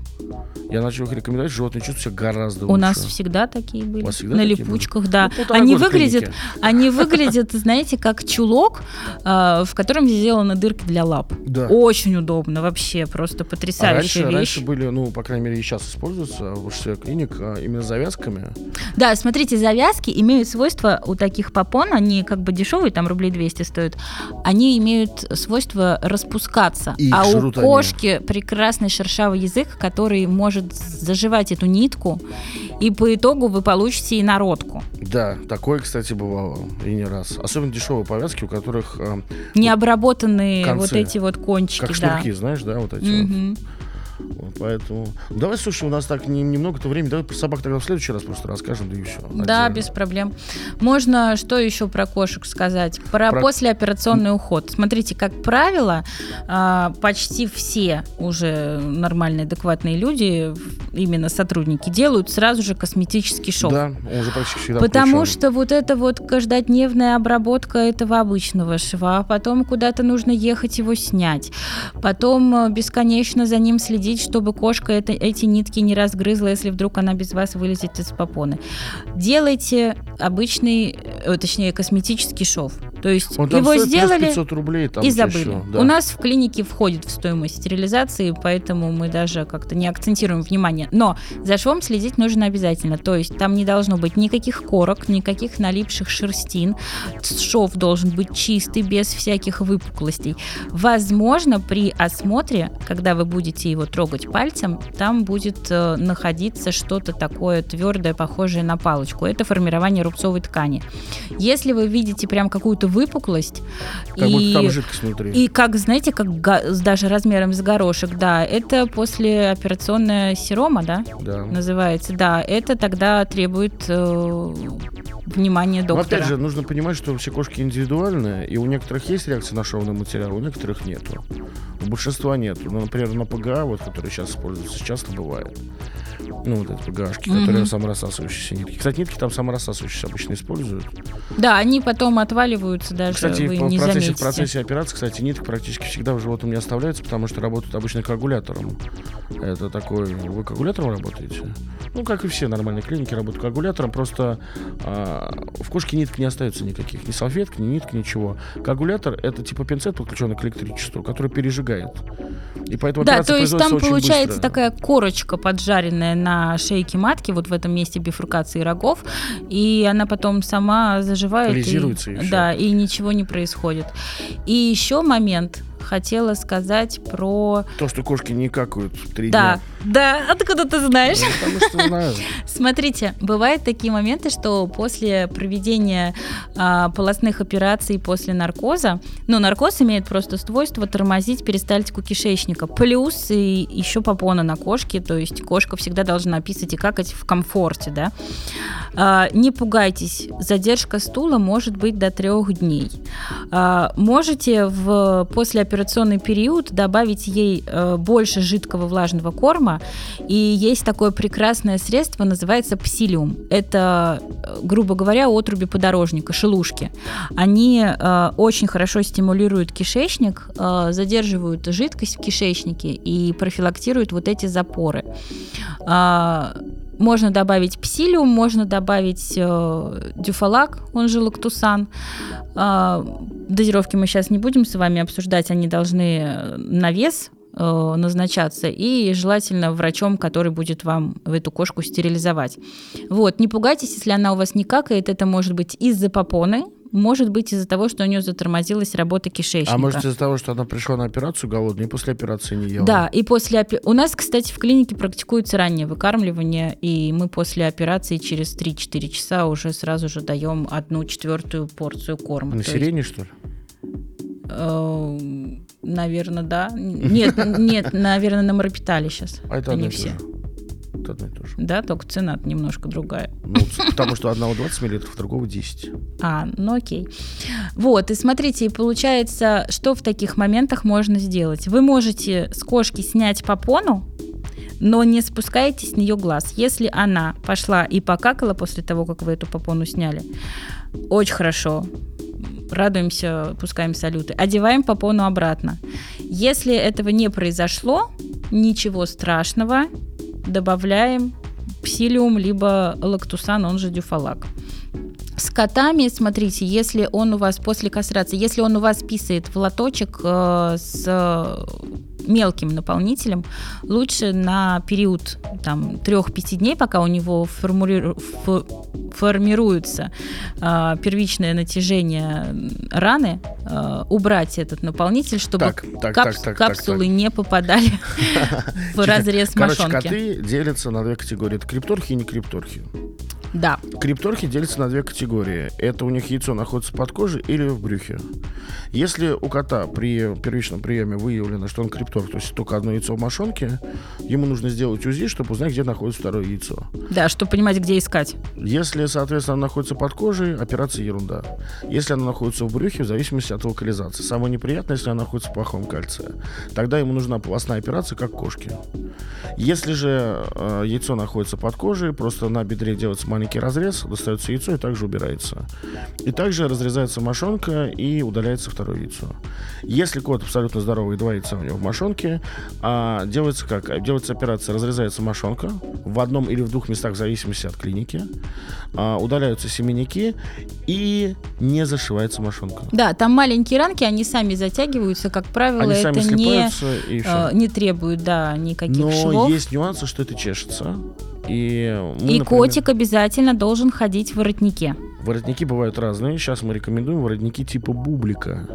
[0.71, 2.75] Я начал их рекомендовать, животные чувствуют себя гораздо лучше.
[2.75, 4.11] У нас всегда такие были.
[4.11, 5.11] Всегда на такие липучках, были?
[5.11, 5.31] да.
[5.49, 8.83] Ну, они выглядят, они выглядят, знаете, как чулок,
[9.25, 11.33] э, в котором сделаны дырки для лап.
[11.47, 11.69] Да.
[11.69, 14.35] Очень удобно, вообще, просто потрясающая а раньше, вещь.
[14.35, 18.49] раньше были, ну, по крайней мере, и сейчас используются в большинстве клиник а, именно завязками.
[18.97, 23.63] Да, смотрите, завязки имеют свойство у таких попон, они как бы дешевые, там рублей 200
[23.63, 23.99] стоят,
[24.45, 26.95] они имеют свойство распускаться.
[26.97, 27.67] И а у жрут они.
[27.67, 32.21] кошки прекрасный шершавый язык, который может заживать эту нитку,
[32.83, 34.83] и по итогу вы получите инородку.
[35.01, 37.39] Да, такое, кстати, бывало и не раз.
[37.41, 39.21] Особенно дешевые повязки, у которых э,
[39.55, 40.81] Необработанные концы.
[40.81, 41.95] вот эти вот кончики, как да.
[41.95, 43.05] шнурки, знаешь, да, вот эти.
[43.05, 43.51] Мгм.
[43.51, 43.59] Вот,
[44.59, 45.09] Поэтому.
[45.31, 47.11] Давай, слушай, у нас так не- немного-то времени.
[47.11, 49.19] Давай про собак тогда в следующий раз просто расскажем, да и все.
[49.35, 50.33] Да, без проблем.
[50.81, 53.01] Можно что еще про кошек сказать?
[53.11, 54.71] Про, Про- послеоперационный уход.
[54.71, 56.05] Смотрите, как правило,
[56.49, 60.53] а, почти все уже нормальные, адекватные люди,
[60.93, 63.73] именно сотрудники, делают сразу же косметический шов.
[63.73, 65.33] Да, он уже практически всегда Потому включен.
[65.33, 71.51] что вот эта вот каждодневная обработка этого обычного шва, потом куда-то нужно ехать его снять,
[72.03, 76.99] потом э, бесконечно за ним следить, чтобы кошка это, эти нитки не разгрызла, если вдруг
[76.99, 78.59] она без вас вылезет из попоны.
[79.17, 82.75] Делайте обычный, э, точнее косметический шов.
[83.03, 85.43] То есть Он его сделали 500 рублей, там и забыли.
[85.43, 85.81] всего, да.
[85.81, 90.89] У нас в клинике входит в стоимость стерилизации, поэтому мы даже как-то не акцентируем внимание.
[90.93, 92.99] Но за швом следить нужно обязательно.
[92.99, 96.77] То есть там не должно быть никаких корок, никаких налипших шерстин.
[97.23, 100.37] Шов должен быть чистый, без всяких выпуклостей.
[100.71, 107.63] Возможно, при осмотре, когда вы будете его трогать пальцем, там будет э, находиться что-то такое
[107.63, 109.27] твердое, похожее на палочку.
[109.27, 110.83] Это формирование рубцовой ткани.
[111.39, 113.63] Если вы видите прям какую-то выпуклость
[114.17, 115.31] Как и будто там жидкость внутри.
[115.33, 116.29] и как, знаете, как
[116.83, 121.45] даже размером с горошек, да, это послеоперационная серома, да, Да.
[121.45, 124.55] называется, да, это тогда требует э,
[125.27, 126.17] внимания Но доктора.
[126.19, 129.93] опять же, нужно понимать, что все кошки индивидуальные, и у некоторых есть реакция на шовный
[129.95, 131.25] материал, у некоторых нету.
[131.85, 132.61] У большинства нету.
[132.71, 135.59] Ну, например, на ПГА, вот, которые сейчас используются, часто бывает.
[136.45, 137.41] Ну, вот эти ПГАшки, Мгм.
[137.41, 138.77] которые саморассасывающиеся нитки.
[138.79, 140.85] Кстати, нитки там саморассасывающиеся обычно используют.
[141.37, 144.23] Да, они потом отваливаются даже, Кстати, вы в не процессе, в заметите.
[144.25, 148.77] процессе операции, кстати, нитка практически всегда в животном не оставляется, потому что работают обычно коагулятором.
[149.41, 150.07] Это такой...
[150.15, 151.53] Вы коагулятором работаете?
[151.95, 154.39] Ну, как и все нормальные клиники работают коагулятором, просто
[154.85, 157.07] а, в кошке ниток не остается никаких.
[157.07, 158.37] Ни салфетки, ни нитки, ничего.
[158.65, 161.91] Коагулятор— это типа пинцет, подключенный к электричеству, который пережигает.
[162.67, 164.43] И поэтому Да, то есть там получается быстро.
[164.43, 169.05] такая корочка поджаренная на шейке матки, вот в этом месте бифуркации рогов,
[169.51, 171.57] и она потом сама заживает.
[171.57, 171.93] И всё.
[172.31, 173.87] Да, и ничего не происходит.
[174.47, 177.65] И еще момент, хотела сказать про...
[177.79, 179.93] То, что кошки не какают три Да, дня.
[179.93, 181.19] да, откуда ты знаешь?
[181.21, 182.15] Ну, потому что знаю.
[182.47, 186.15] Смотрите, бывают такие моменты, что после проведения
[186.57, 193.67] а, полостных операций после наркоза, ну, наркоз имеет просто свойство тормозить перистальтику кишечника, плюс и
[193.71, 198.13] еще попона на кошке, то есть кошка всегда должна писать и какать в комфорте, да.
[198.95, 202.91] А, не пугайтесь, задержка стула может быть до трех дней.
[203.51, 205.27] А, можете в
[205.73, 209.81] послеоперационный период добавить ей э, больше жидкого влажного корма,
[210.29, 213.37] и есть такое прекрасное средство, называется псилиум.
[213.51, 216.91] Это, э, грубо говоря, отруби подорожника, шелушки.
[217.37, 224.47] Они э, очень хорошо стимулируют кишечник, э, задерживают жидкость в кишечнике и профилактируют вот эти
[224.47, 225.05] запоры.
[225.87, 226.55] А,
[227.03, 231.89] можно добавить псилиум, можно добавить э, дюфалак, он же лактусан.
[232.55, 233.05] Э,
[233.49, 239.13] дозировки мы сейчас не будем с вами обсуждать, они должны на вес э, назначаться и
[239.15, 242.59] желательно врачом, который будет вам эту кошку стерилизовать.
[243.11, 247.31] Вот, не пугайтесь, если она у вас не какает, это может быть из-за попоны, может
[247.31, 249.73] быть из-за того, что у нее затормозилась работа кишечника.
[249.75, 252.87] А может из-за того, что она пришла на операцию голодной и после операции не ела?
[252.87, 257.67] Да, и после опе- у нас, кстати, в клинике практикуется раннее выкармливание, и мы после
[257.67, 262.55] операции через 3-4 часа уже сразу же даем одну четвертую порцию корма.
[262.57, 263.29] На сирене, что ли?
[265.83, 266.71] Наверное, да.
[266.75, 269.41] Нет, нет, наверное, на морапитале сейчас.
[269.49, 270.11] А это Они все.
[270.11, 270.19] же.
[270.95, 271.55] Одно и то же.
[271.57, 273.31] Да, только цена немножко другая.
[273.45, 275.91] Ну, потому что одного 20 мл, другого 10.
[276.21, 277.09] А, ну окей.
[277.75, 281.67] Вот, и смотрите, и получается, что в таких моментах можно сделать?
[281.67, 284.07] Вы можете с кошки снять попону,
[284.81, 286.55] но не спускайте с нее глаз.
[286.57, 290.23] Если она пошла и покакала после того, как вы эту попону сняли,
[291.09, 291.87] очень хорошо.
[292.71, 294.35] Радуемся, пускаем салюты.
[294.35, 295.79] Одеваем попону обратно.
[296.19, 298.11] Если этого не произошло,
[298.51, 299.85] ничего страшного,
[300.47, 301.35] добавляем
[301.83, 304.47] псилиум либо лактусан, он же дюфалак.
[305.37, 309.57] С котами, смотрите, если он у вас после кастрации, если он у вас писает в
[309.57, 311.67] лоточек э, с
[312.27, 313.45] мелким наполнителем,
[313.83, 318.17] лучше на период там 3-5 дней, пока у него формулиру-
[319.15, 320.11] формируется
[320.61, 322.47] э, первичное натяжение
[322.91, 327.09] раны, э, убрать этот наполнитель, чтобы Так, так, капс- так, так, так, капсулы так.
[327.15, 327.93] не попадали
[328.95, 330.09] в разрез Короче, мошонки.
[330.09, 331.57] коты делятся на две категории.
[331.57, 332.83] Это крипторхи и не крипторхи.
[333.55, 333.79] Да.
[334.01, 335.69] Крипторхи делятся на две категории.
[335.77, 338.19] Это у них яйцо находится под кожей или в брюхе.
[338.93, 343.15] Если у кота при первичном приеме выявлено, что он крипторх, то есть только одно яйцо
[343.15, 343.81] в мошонке,
[344.21, 346.85] ему нужно сделать УЗИ, чтобы узнать, где находится второе яйцо.
[347.11, 348.37] Да, чтобы понимать, где искать.
[348.57, 351.43] Если, соответственно, она находится под кожей, операция ерунда.
[351.89, 354.23] Если она находится в брюхе, в зависимости от локализации.
[354.23, 356.33] Самое неприятное, если она находится в плохом кальция.
[356.75, 358.77] Тогда ему нужна полостная операция, как кошке.
[359.57, 364.75] Если же э, яйцо находится под кожей, просто на бедре делается маленький разрез, достается яйцо
[364.75, 365.67] и также убирается.
[366.25, 369.35] И также разрезается мошонка и удаляется второе яйцо.
[369.83, 372.02] Если кот абсолютно здоровый, два яйца у него в мошонке,
[372.81, 374.03] а, делается как?
[374.03, 375.71] Делается операция, разрезается мошонка
[376.05, 378.23] в одном или в двух местах в зависимости от клиники,
[378.95, 380.35] а, удаляются семенники
[380.87, 382.83] и не зашивается мошонка.
[382.93, 386.67] Да, там маленькие ранки, они сами затягиваются, как правило, Они это сами не,
[387.09, 387.49] и все.
[387.51, 389.51] э, не требует, да, никаких Но швов.
[389.51, 390.97] есть нюансы, что это чешется.
[391.49, 394.95] И, мы, И например, котик обязательно должен ходить в воротнике.
[395.25, 396.39] Воротники бывают разные.
[396.39, 398.69] Сейчас мы рекомендуем воротники типа бублика.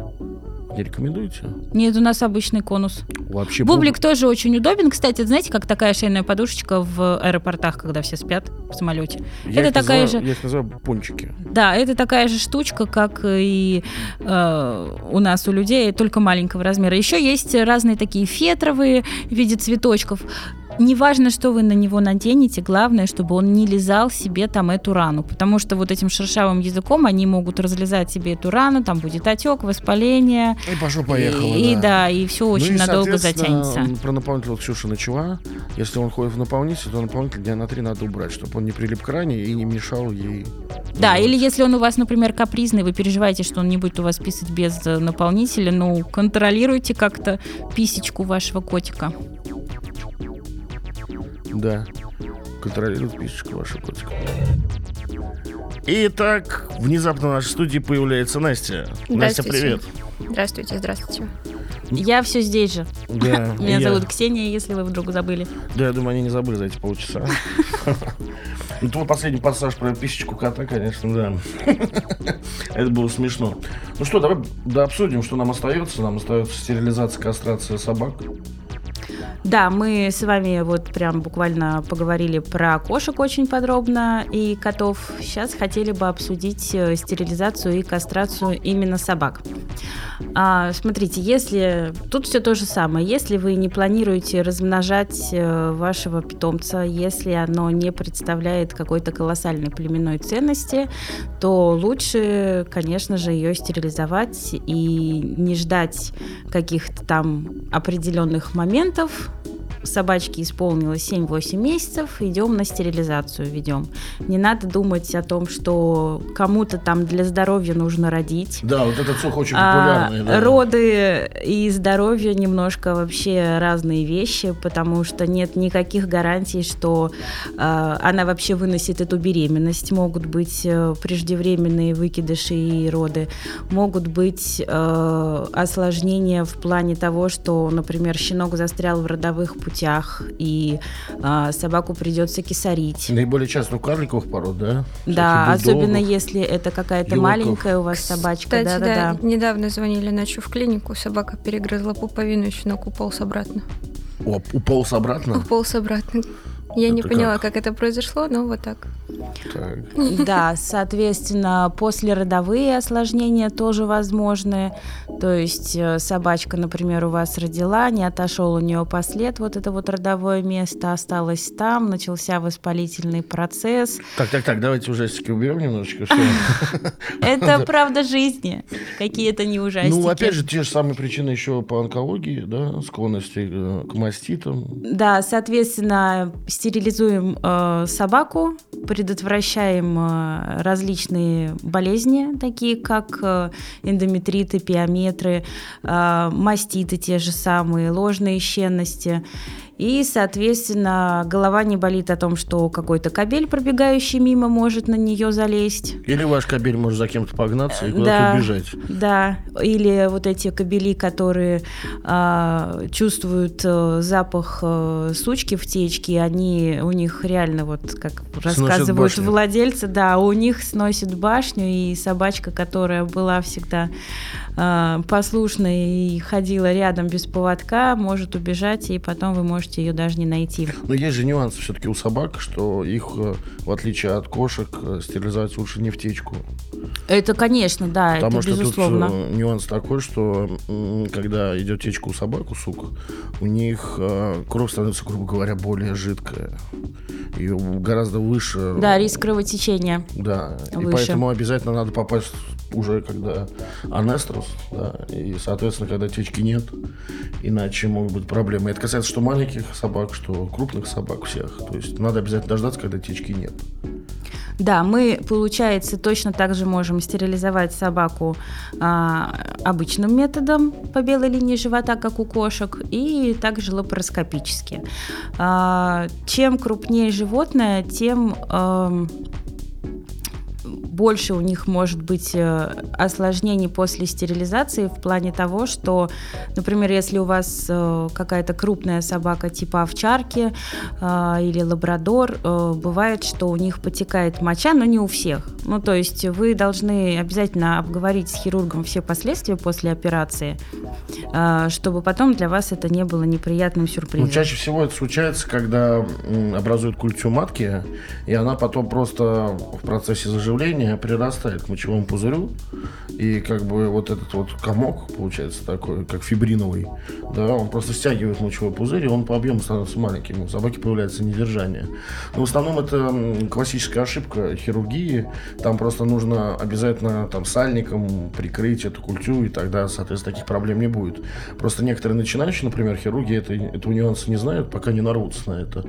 [0.78, 1.42] Не рекомендуете?
[1.74, 3.02] Нет, у нас обычный конус.
[3.18, 4.90] Вообще Бублик тоже очень удобен.
[4.90, 9.24] Кстати, знаете, как такая шейная подушечка в аэропортах, когда все спят в самолете.
[9.44, 11.34] Я это такая называю- же- Я их называю пончики.
[11.50, 13.82] Да, это такая же штучка, как и
[14.20, 16.96] э, у нас у людей, только маленького размера.
[16.96, 20.20] Еще есть разные такие фетровые в виде цветочков.
[20.80, 25.24] Неважно, что вы на него наденете, главное, чтобы он не лизал себе там эту рану,
[25.24, 29.64] потому что вот этим шершавым языком они могут разлезать себе эту рану, там будет отек,
[29.64, 33.86] воспаление, И пошло-поехало, и, и да, и все очень Ну и, надолго затянется.
[34.02, 35.40] Про наполнитель вот Ксюша начала.
[35.76, 38.72] Если он ходит в наполнитель, то наполнитель дня на три надо убрать, чтобы он не
[38.72, 40.46] прилип к ране и не мешал ей.
[40.98, 44.02] Да, или если он у вас, например, капризный, вы переживаете, что он не будет у
[44.02, 47.38] вас писать без э, наполнителя, ну, контролируйте как-то
[47.74, 49.12] писечку вашего котика.
[51.52, 51.86] Да.
[52.62, 54.10] Контролирует писечку вашего котика.
[55.90, 58.90] Итак, внезапно в нашей студии появляется Настя.
[59.08, 59.82] Настя, привет.
[60.20, 61.26] Здравствуйте, здравствуйте.
[61.90, 62.86] Я все здесь же.
[63.08, 65.46] Да, Меня я- зовут Ксения, если вы вдруг забыли.
[65.76, 67.24] Да, я думаю, они не забыли за эти полчаса.
[68.80, 71.32] Ну, твой последний пассаж про писечку кота, конечно, да.
[72.74, 73.58] Это было смешно.
[73.98, 76.00] Ну что, давай да, обсудим, что нам остается.
[76.00, 78.12] Нам остается стерилизация, кастрация собак.
[79.44, 85.10] Да, мы с вами вот прям буквально поговорили про кошек очень подробно и котов.
[85.20, 89.40] Сейчас хотели бы обсудить э, стерилизацию и кастрацию именно собак.
[90.34, 96.22] А, смотрите, если тут все то же самое, если вы не планируете размножать э, вашего
[96.22, 100.88] питомца, если оно не представляет какой-то колоссальной племенной ценности,
[101.40, 106.12] то лучше, конечно же, ее стерилизовать и не ждать
[106.50, 109.57] каких-то там определенных моментов, love.
[109.88, 113.88] Собачке исполнилось 7-8 месяцев, идем на стерилизацию, ведем.
[114.20, 118.60] Не надо думать о том, что кому-то там для здоровья нужно родить.
[118.62, 120.20] Да, вот этот слух очень популярный.
[120.20, 120.40] А, да.
[120.40, 127.10] Роды и здоровье немножко вообще разные вещи, потому что нет никаких гарантий, что
[127.56, 129.92] э, она вообще выносит эту беременность.
[129.92, 133.28] Могут быть э, преждевременные выкидыши и роды,
[133.70, 139.77] могут быть э, осложнения в плане того, что, например, щенок застрял в родовых путях,
[140.38, 140.78] и
[141.22, 143.08] э, собаку придется кисарить.
[143.10, 144.84] Наиболее часто у карликовых пород, да?
[145.06, 148.44] Да, особенно если это какая-то маленькая у вас собачка.
[148.44, 153.20] Кстати, да, да, да, недавно звонили ночью в клинику, собака перегрызла пуповину, и щенок уполз
[153.20, 153.62] обратно.
[154.24, 155.38] О, уполз обратно?
[155.38, 156.22] Уполз обратно.
[156.76, 157.54] Я это не поняла, как?
[157.54, 158.88] как это произошло, но вот так.
[159.52, 160.24] так.
[160.24, 164.72] Да, соответственно, послеродовые осложнения тоже возможны.
[165.20, 169.70] То есть э, собачка, например, у вас родила, не отошел у нее послед, вот это
[169.70, 173.98] вот родовое место осталось там, начался воспалительный процесс.
[174.16, 176.06] Так, так, так, давайте ужастики уберем немножечко.
[177.22, 178.64] Это правда жизни,
[178.98, 179.94] какие-то не ужастики.
[179.94, 184.66] Ну, опять же, те же самые причины еще по онкологии, да, склонности э, к маститам.
[184.68, 188.56] Да, соответственно, стерилизуем э, собаку,
[188.88, 193.50] предотвращаем э, различные болезни, такие как э,
[193.84, 195.44] эндометриты, пиометры,
[195.84, 199.24] э, маститы те же самые, ложные щенности.
[199.78, 205.30] И, соответственно, голова не болит о том, что какой-то кабель, пробегающий мимо, может на нее
[205.30, 205.94] залезть.
[206.04, 208.64] Или ваш кабель может за кем-то погнаться и куда-то да, убежать.
[208.88, 211.62] Да, или вот эти кабели, которые
[212.02, 219.16] а, чувствуют а, запах а, сучки в течке, они у них реально вот, как рассказывают
[219.18, 223.90] владельцы, да, у них сносит башню, и собачка, которая была всегда
[225.08, 230.26] послушная и ходила рядом без поводка, может убежать, и потом вы можете ее даже не
[230.26, 230.68] найти.
[230.86, 235.00] Но есть же нюансы все-таки у собак, что их, э, в отличие от кошек, э,
[235.02, 236.34] стерилизовать лучше не в течку.
[237.06, 239.06] Это, конечно, да, Потому это что безусловно.
[239.06, 240.58] тут э, нюанс такой, что
[241.12, 242.92] когда идет течка у собак, у сук,
[243.40, 244.00] у них
[244.48, 246.58] кровь становится, грубо говоря, более жидкая.
[247.36, 248.74] И гораздо выше.
[248.78, 250.04] Да, риск кровотечения.
[250.14, 250.58] Да.
[250.72, 250.88] Выше.
[250.88, 252.32] И поэтому обязательно надо попасть
[252.72, 253.46] уже когда
[253.90, 256.64] анеструс, да, и, соответственно, когда течки нет,
[257.42, 258.70] иначе могут быть проблемы.
[258.70, 261.58] Это касается что маленьких собак, что крупных собак всех.
[261.70, 263.52] То есть надо обязательно дождаться, когда течки нет.
[264.58, 268.36] Да, мы, получается, точно так же можем стерилизовать собаку
[268.80, 269.32] а,
[269.64, 274.82] обычным методом по белой линии живота, как у кошек, и также лапароскопически.
[275.38, 278.34] А, чем крупнее животное, тем
[280.98, 286.10] больше у них может быть э, осложнений после стерилизации в плане того, что,
[286.56, 290.52] например, если у вас э, какая-то крупная собака типа овчарки
[291.00, 295.48] э, или лабрадор, бывает, что у них потекает моча, но не у всех.
[295.68, 300.56] Ну, то есть вы должны обязательно обговорить с хирургом все последствия после операции,
[301.68, 304.28] чтобы потом для вас это не было неприятным сюрпризом.
[304.28, 306.06] Ну, чаще всего это случается, когда
[306.56, 307.82] образует культю матки,
[308.26, 312.50] и она потом просто в процессе заживления прирастает к мочевому пузырю,
[313.10, 316.86] и как бы вот этот вот комок, получается такой, как фибриновый,
[317.34, 321.22] да, он просто стягивает мочевой пузырь, и он по объему становится маленьким, у собаки появляется
[321.22, 321.86] недержание.
[322.34, 325.28] Но в основном это классическая ошибка хирургии,
[325.62, 330.88] там просто нужно обязательно там сальником прикрыть эту культю, и тогда, соответственно, таких проблем не
[330.88, 331.22] будет.
[331.58, 335.84] Просто некоторые начинающие, например, хирурги это, этого нюанса не знают, пока не нарвутся на это.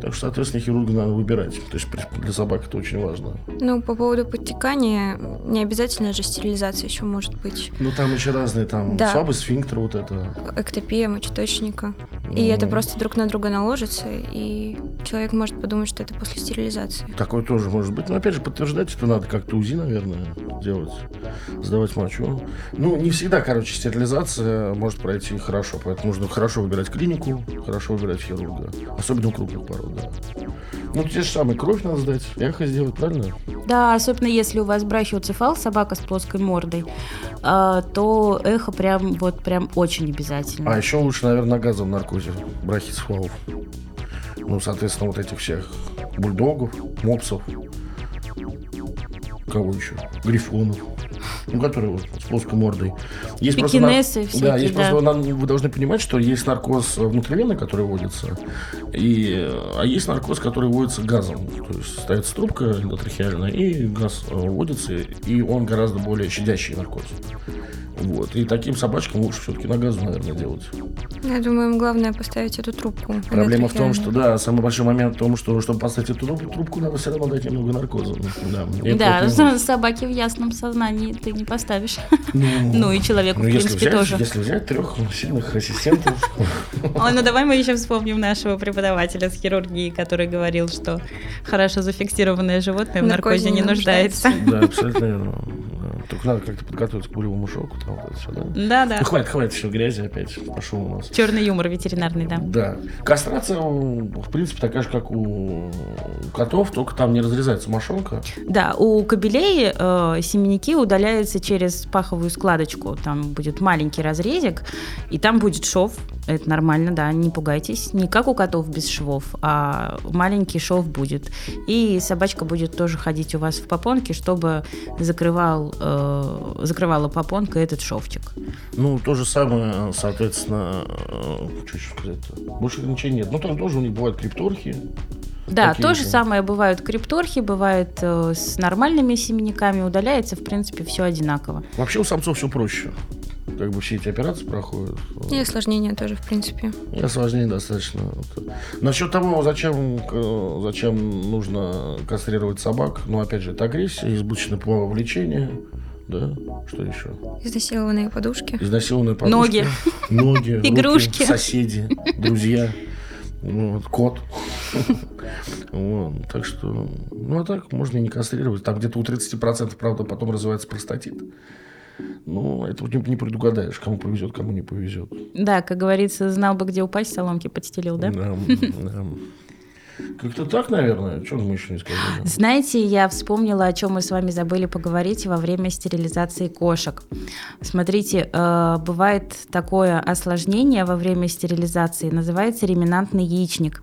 [0.00, 1.54] Так что, соответственно, хирурга надо выбирать.
[1.70, 1.88] То есть
[2.20, 3.36] для собак это очень важно.
[3.60, 7.72] Ну, по поводу подтекания, не обязательно же стерилизация еще может быть.
[7.78, 9.12] Ну, там еще разные, там да.
[9.12, 10.34] слабый сфинктер вот это.
[10.56, 11.94] Эктопия мочеточника.
[12.34, 14.78] И это просто друг на друга наложится, и
[15.12, 17.04] человек может подумать, что это после стерилизации.
[17.18, 18.08] Такое тоже может быть.
[18.08, 20.90] Но опять же, подтверждать это надо как-то УЗИ, наверное, делать,
[21.62, 22.40] сдавать мочу.
[22.72, 28.22] Ну, не всегда, короче, стерилизация может пройти хорошо, поэтому нужно хорошо выбирать клинику, хорошо выбирать
[28.22, 28.70] хирурга.
[28.98, 30.10] Особенно у крупных пород, да.
[30.94, 33.34] Ну, те же самые кровь надо сдать, эхо сделать, правильно?
[33.66, 36.86] Да, особенно если у вас брахиоцефал, собака с плоской мордой,
[37.42, 40.72] а, то эхо прям вот прям очень обязательно.
[40.72, 42.30] А еще лучше, наверное, на газовом наркозе
[42.62, 43.30] брахицефалов.
[44.46, 45.66] Ну, соответственно, вот этих всех
[46.18, 46.70] бульдогов,
[47.02, 47.42] мопсов,
[49.50, 49.94] кого еще?
[50.24, 50.78] Грифонов.
[51.46, 52.92] Ну, которые вот с плоской мордой.
[53.40, 54.90] Есть Пекинесы просто, всякие, да, есть да.
[54.90, 58.36] просто, вы должны понимать, что есть наркоз внутривенный, который вводится,
[58.92, 61.46] и, а есть наркоз, который вводится газом.
[61.46, 67.04] То есть ставится трубка эндотрахеальная, и газ э, вводится, и он гораздо более щадящий наркоз.
[68.02, 68.34] Вот.
[68.34, 70.62] И таким собачкам лучше все-таки на газу, наверное, делать.
[71.22, 73.14] Я думаю, им главное поставить эту трубку.
[73.30, 76.50] Проблема в том, что, да, самый большой момент в том, что, чтобы поставить эту трубку,
[76.52, 78.14] трубку надо все равно дать немного наркоза.
[78.52, 81.98] Да, это Да, вот с- не- собаки в ясном сознании ты не поставишь.
[82.32, 82.46] Ну,
[82.82, 84.16] Ну и человеку, ну, в принципе, взять, тоже.
[84.18, 86.14] Если взять трех сильных ассистентов,
[86.94, 91.00] Ой, ну давай мы еще вспомним нашего преподавателя с хирургии, который говорил, что
[91.44, 94.30] хорошо зафиксированное животное в наркозе не нуждается.
[94.46, 95.44] да, абсолютно верно.
[96.12, 96.16] Да.
[96.16, 97.76] Только надо как-то подготовиться к болевому шоку.
[97.84, 98.42] Там, вот это всё, да?
[98.54, 98.96] Да-да.
[99.00, 101.08] Ну, хватит, хватит еще грязи опять пошел у нас.
[101.08, 102.38] Черный юмор ветеринарный, да.
[102.40, 102.76] Да.
[103.04, 105.70] Кастрация, в принципе, такая же, как у
[106.34, 108.22] котов, только там не разрезается мошонка.
[108.46, 112.96] Да, у кобелей э, семенники удаляются через паховую складочку.
[113.02, 114.62] Там будет маленький разрезик,
[115.10, 115.92] и там будет шов.
[116.26, 117.92] Это нормально, да, не пугайтесь.
[117.92, 121.30] Не как у котов без швов, а маленький шов будет.
[121.66, 124.64] И собачка будет тоже ходить у вас в попонке, чтобы
[124.98, 126.01] закрывал, э,
[126.62, 128.22] закрывала попонка этот шовчик.
[128.76, 132.36] Ну, то же самое, соответственно, э, что еще сказать-то?
[132.60, 133.28] Больше ограничений нет.
[133.30, 134.76] Ну, там тоже у них бывают крипторхи.
[135.46, 140.84] Да, Такие то же самое бывают крипторхи, бывает э, с нормальными семенниками, удаляется, в принципе,
[140.84, 141.64] все одинаково.
[141.76, 142.90] Вообще у самцов все проще.
[143.58, 144.96] Как бы все эти операции проходят.
[145.30, 146.72] И осложнения тоже, в принципе.
[146.92, 148.00] И осложнений достаточно.
[148.80, 154.94] Насчет того, зачем, э, зачем нужно кастрировать собак, ну, опять же, это агрессия, избыточное половое
[154.94, 155.50] влечение,
[156.08, 156.34] да,
[156.66, 157.10] что еще?
[157.42, 158.58] Изнасилованные подушки.
[158.60, 159.36] Изнасилованные подушки.
[159.38, 159.66] Ноги.
[160.10, 161.22] Ноги, Игрушки.
[161.24, 161.88] соседи,
[162.18, 162.70] друзья,
[163.42, 164.20] вот, кот.
[165.72, 168.62] Вот, Так что, ну, а так можно и не кастрировать.
[168.62, 171.14] Там где-то у 30%, правда, потом развивается простатит.
[172.24, 175.12] Ну, это вот не, не предугадаешь, кому повезет, кому не повезет.
[175.34, 178.10] Да, как говорится, знал бы, где упасть, соломки подстелил, да?
[178.10, 178.36] Да,
[178.82, 179.06] да.
[180.20, 181.24] Как-то так, наверное.
[181.24, 182.00] Что мы еще не сказали?
[182.24, 187.02] Знаете, я вспомнила, о чем мы с вами забыли поговорить во время стерилизации кошек.
[187.60, 193.82] Смотрите, э, бывает такое осложнение во время стерилизации, называется реминантный яичник.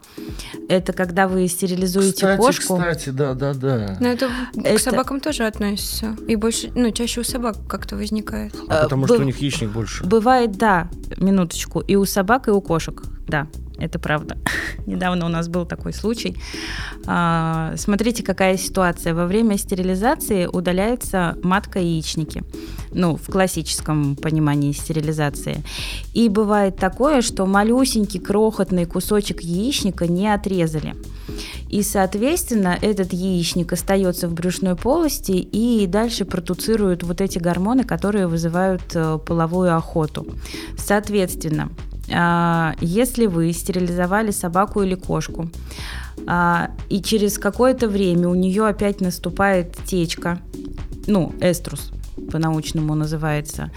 [0.69, 2.77] Это когда вы стерилизуете Кстати, кошку.
[2.77, 3.97] кстати, да, да, да.
[3.99, 6.15] Но это, Это- к собакам тоже относится.
[6.27, 8.53] И больше, ну, чаще у собак как-то возникает.
[8.67, 10.03] А Э, потому что был- у них яичник больше.
[10.05, 13.47] Бывает, да, минуточку, и у собак, и у кошек, да.
[13.79, 14.37] Это правда.
[14.85, 16.37] Недавно у нас был такой случай.
[17.05, 19.13] А, смотрите, какая ситуация.
[19.13, 22.43] Во время стерилизации удаляется матка яичники.
[22.91, 25.63] Ну, в классическом понимании стерилизации.
[26.13, 30.95] И бывает такое, что малюсенький крохотный кусочек яичника не отрезали.
[31.69, 38.27] И, соответственно, этот яичник остается в брюшной полости и дальше продуцирует вот эти гормоны, которые
[38.27, 40.25] вызывают э, половую охоту.
[40.77, 41.69] Соответственно,
[42.81, 45.49] если вы стерилизовали собаку или кошку,
[46.27, 50.39] а, и через какое-то время у нее опять наступает течка,
[51.07, 51.91] ну, эструс
[52.31, 53.71] по-научному называется.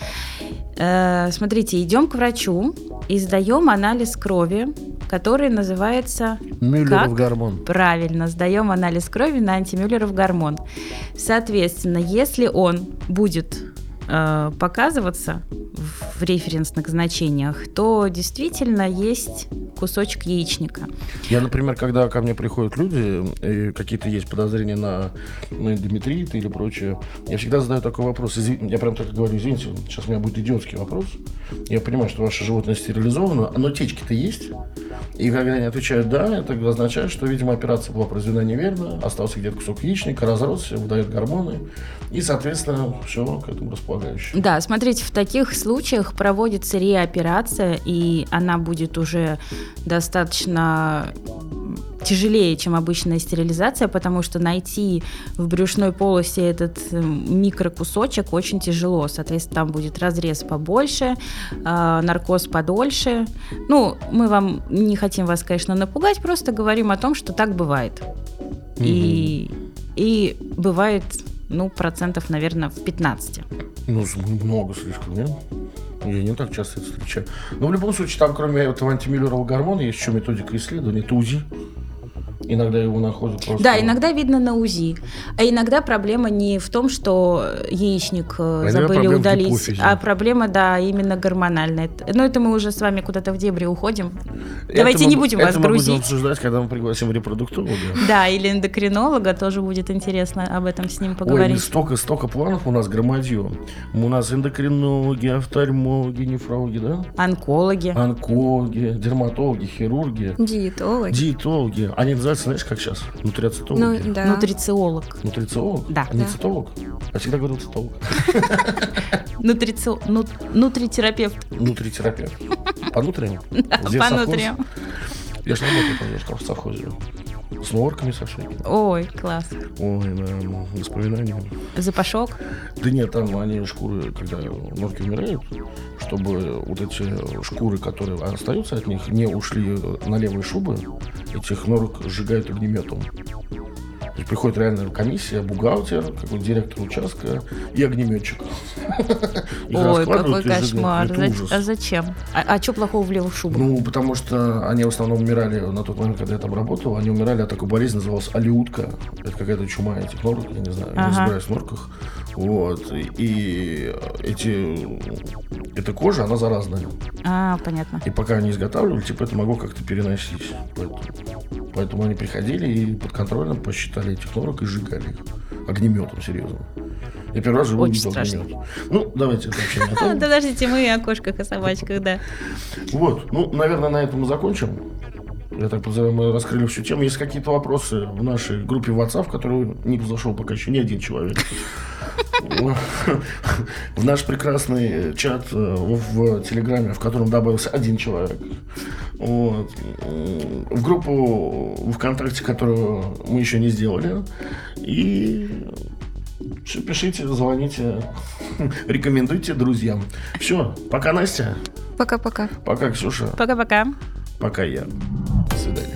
[0.77, 2.75] Э, Смотрите, идем к врачу
[3.09, 4.69] и сдаем анализ крови,
[5.09, 7.13] который называется Мюллеров Как?
[7.13, 7.59] гормон.
[7.65, 10.59] Правильно, сдаем анализ крови на антимюллеров гормон.
[11.17, 13.59] Соответственно, если он будет
[14.09, 19.49] э, показываться в референсных значениях, то действительно есть
[19.79, 20.83] кусочек яичника.
[21.29, 25.11] Я, например, когда ко мне приходят люди, и какие-то есть подозрения на,
[25.51, 26.99] на эндометрит или прочее,
[27.29, 28.37] я всегда задаю такой вопрос.
[28.37, 31.07] Я прям так говорю, извините, сейчас у меня будет идиотский вопрос.
[31.69, 34.51] Я понимаю, что ваше животное стерилизовано, но течки-то есть?
[35.17, 39.57] И когда они отвечают «да», это означает, что, видимо, операция была произведена неверно, остался где-то
[39.57, 41.59] кусок яичника, разросся, выдает гормоны,
[42.11, 44.41] и, соответственно, все к этому располагающее.
[44.41, 49.39] Да, смотрите, в таких случаях проводится реоперация, и она будет уже
[49.85, 51.13] достаточно
[52.05, 55.03] тяжелее, чем обычная стерилизация, потому что найти
[55.37, 59.09] в брюшной полости этот э, микрокусочек очень тяжело.
[59.09, 61.15] Соответственно, там будет разрез побольше,
[61.53, 63.27] э, наркоз подольше.
[63.69, 68.03] Ну, мы вам не хотим вас, конечно, напугать, просто говорим о том, что так бывает.
[68.79, 69.51] И,
[69.97, 71.05] и бывает,
[71.49, 73.41] ну, процентов, наверное, в 15.
[73.87, 74.05] Ну,
[74.45, 75.31] много слишком, нет?
[76.05, 77.27] Я не так часто это встречаю.
[77.53, 81.43] Но в любом случае, там кроме этого антимиллерового гормона есть еще методика исследования, это УЗИ.
[82.53, 83.63] Иногда его находят просто...
[83.63, 84.97] Да, иногда видно на УЗИ.
[85.39, 90.79] А иногда проблема не в том, что яичник А иногда забыли удалить, а проблема, да,
[90.79, 91.89] именно гормональная.
[92.15, 94.13] Но это мы уже с вами куда-то в дебри уходим.
[94.69, 96.01] Это Давайте мы не бу- будем это вас мы будем грузить.
[96.01, 97.73] обсуждать, когда мы пригласим репродуктолога.
[98.09, 101.61] Да, или эндокринолога, тоже будет интересно об этом с ним Ой, поговорить.
[101.61, 103.51] столько, столько планов у нас громадье.
[103.95, 107.05] У нас эндокринологи, офтальмологи, нефрологи, да?
[107.17, 107.89] Онкологи.
[107.97, 111.11] Онкологи, дерматологи, хирурги, Диетолог.
[111.11, 111.91] диетологи.
[111.97, 113.03] Они называются, знаешь, как сейчас?
[113.23, 114.11] Ну, Нутрициологи.
[114.11, 114.27] да.
[114.27, 115.23] Нутрициолог.
[115.25, 115.87] Нутрициолог?
[115.93, 116.07] Да.
[116.11, 116.29] А не Да.
[116.29, 116.71] цитолог?
[117.13, 117.93] Я всегда говорил цитолог.
[119.39, 119.99] Нутрицио...
[120.07, 120.25] ну-
[120.55, 121.37] Нутритерапевт.
[121.51, 122.33] Нутритерапевт.
[122.93, 123.43] По нутриям?
[123.51, 124.67] По нутриям.
[125.45, 126.87] Я же работаю, конечно, в совхозе.
[127.63, 128.57] С норками со всякими.
[128.67, 129.47] Ой, класс.
[129.79, 130.25] Ой, да,
[130.75, 131.43] воспоминания.
[131.77, 132.39] Запашок.
[132.77, 135.43] Да нет, там они шкуры, когда норки умирают,
[136.01, 140.77] чтобы вот эти шкуры, которые остаются от них, не ушли на левые шубы,
[141.35, 143.01] этих норок сжигают огнеметом.
[144.13, 147.43] То есть приходит реально комиссия, бухгалтер, какой-то директор участка
[147.75, 148.43] и огнеметчик.
[149.73, 151.09] Ой, какой кошмар.
[151.51, 152.15] А зачем?
[152.35, 153.59] А, что плохого в левых шубах?
[153.59, 157.09] Ну, потому что они в основном умирали на тот момент, когда я там работал, они
[157.09, 158.91] умирали от такой болезни, называлась алиутка.
[159.21, 161.89] Это какая-то чума этих норок, я не знаю, не разбираюсь в норках.
[162.35, 162.93] Вот.
[162.93, 165.79] И эти...
[165.79, 166.83] Эта кожа, она заразная.
[167.25, 168.01] А, понятно.
[168.05, 170.53] И пока они изготавливали, типа, это могло как-то переносить.
[170.77, 171.01] Поэтому,
[171.75, 175.17] поэтому они приходили и под контролем посчитали этих норок и сжигали их.
[175.69, 176.59] Огнеметом, серьезно.
[177.35, 178.43] Я первый раз живу Очень страшно.
[178.43, 178.67] огнемет.
[178.91, 180.13] Ну, давайте это вообще не том.
[180.21, 182.19] Подождите, мы о кошках и собачках, да.
[182.93, 184.93] Вот, ну, наверное, на этом мы закончим.
[185.59, 187.03] Я так подозреваю, мы раскрыли всю тему.
[187.03, 190.99] Есть какие-то вопросы в нашей группе WhatsApp, в которую не зашел пока еще ни один
[191.01, 191.39] человек.
[193.97, 198.37] В наш прекрасный чат э, в Телеграме, в котором добавился один человек.
[199.19, 199.71] Вот.
[200.71, 204.25] В группу ВКонтакте, которую мы еще не сделали.
[204.79, 205.49] И
[206.87, 208.03] пишите, звоните,
[208.87, 210.03] рекомендуйте друзьям.
[210.41, 211.57] Все, пока, Настя.
[211.97, 212.49] Пока-пока.
[212.65, 213.29] Пока, Ксюша.
[213.29, 213.87] Пока-пока.
[214.41, 214.85] Пока я.
[215.57, 215.92] so that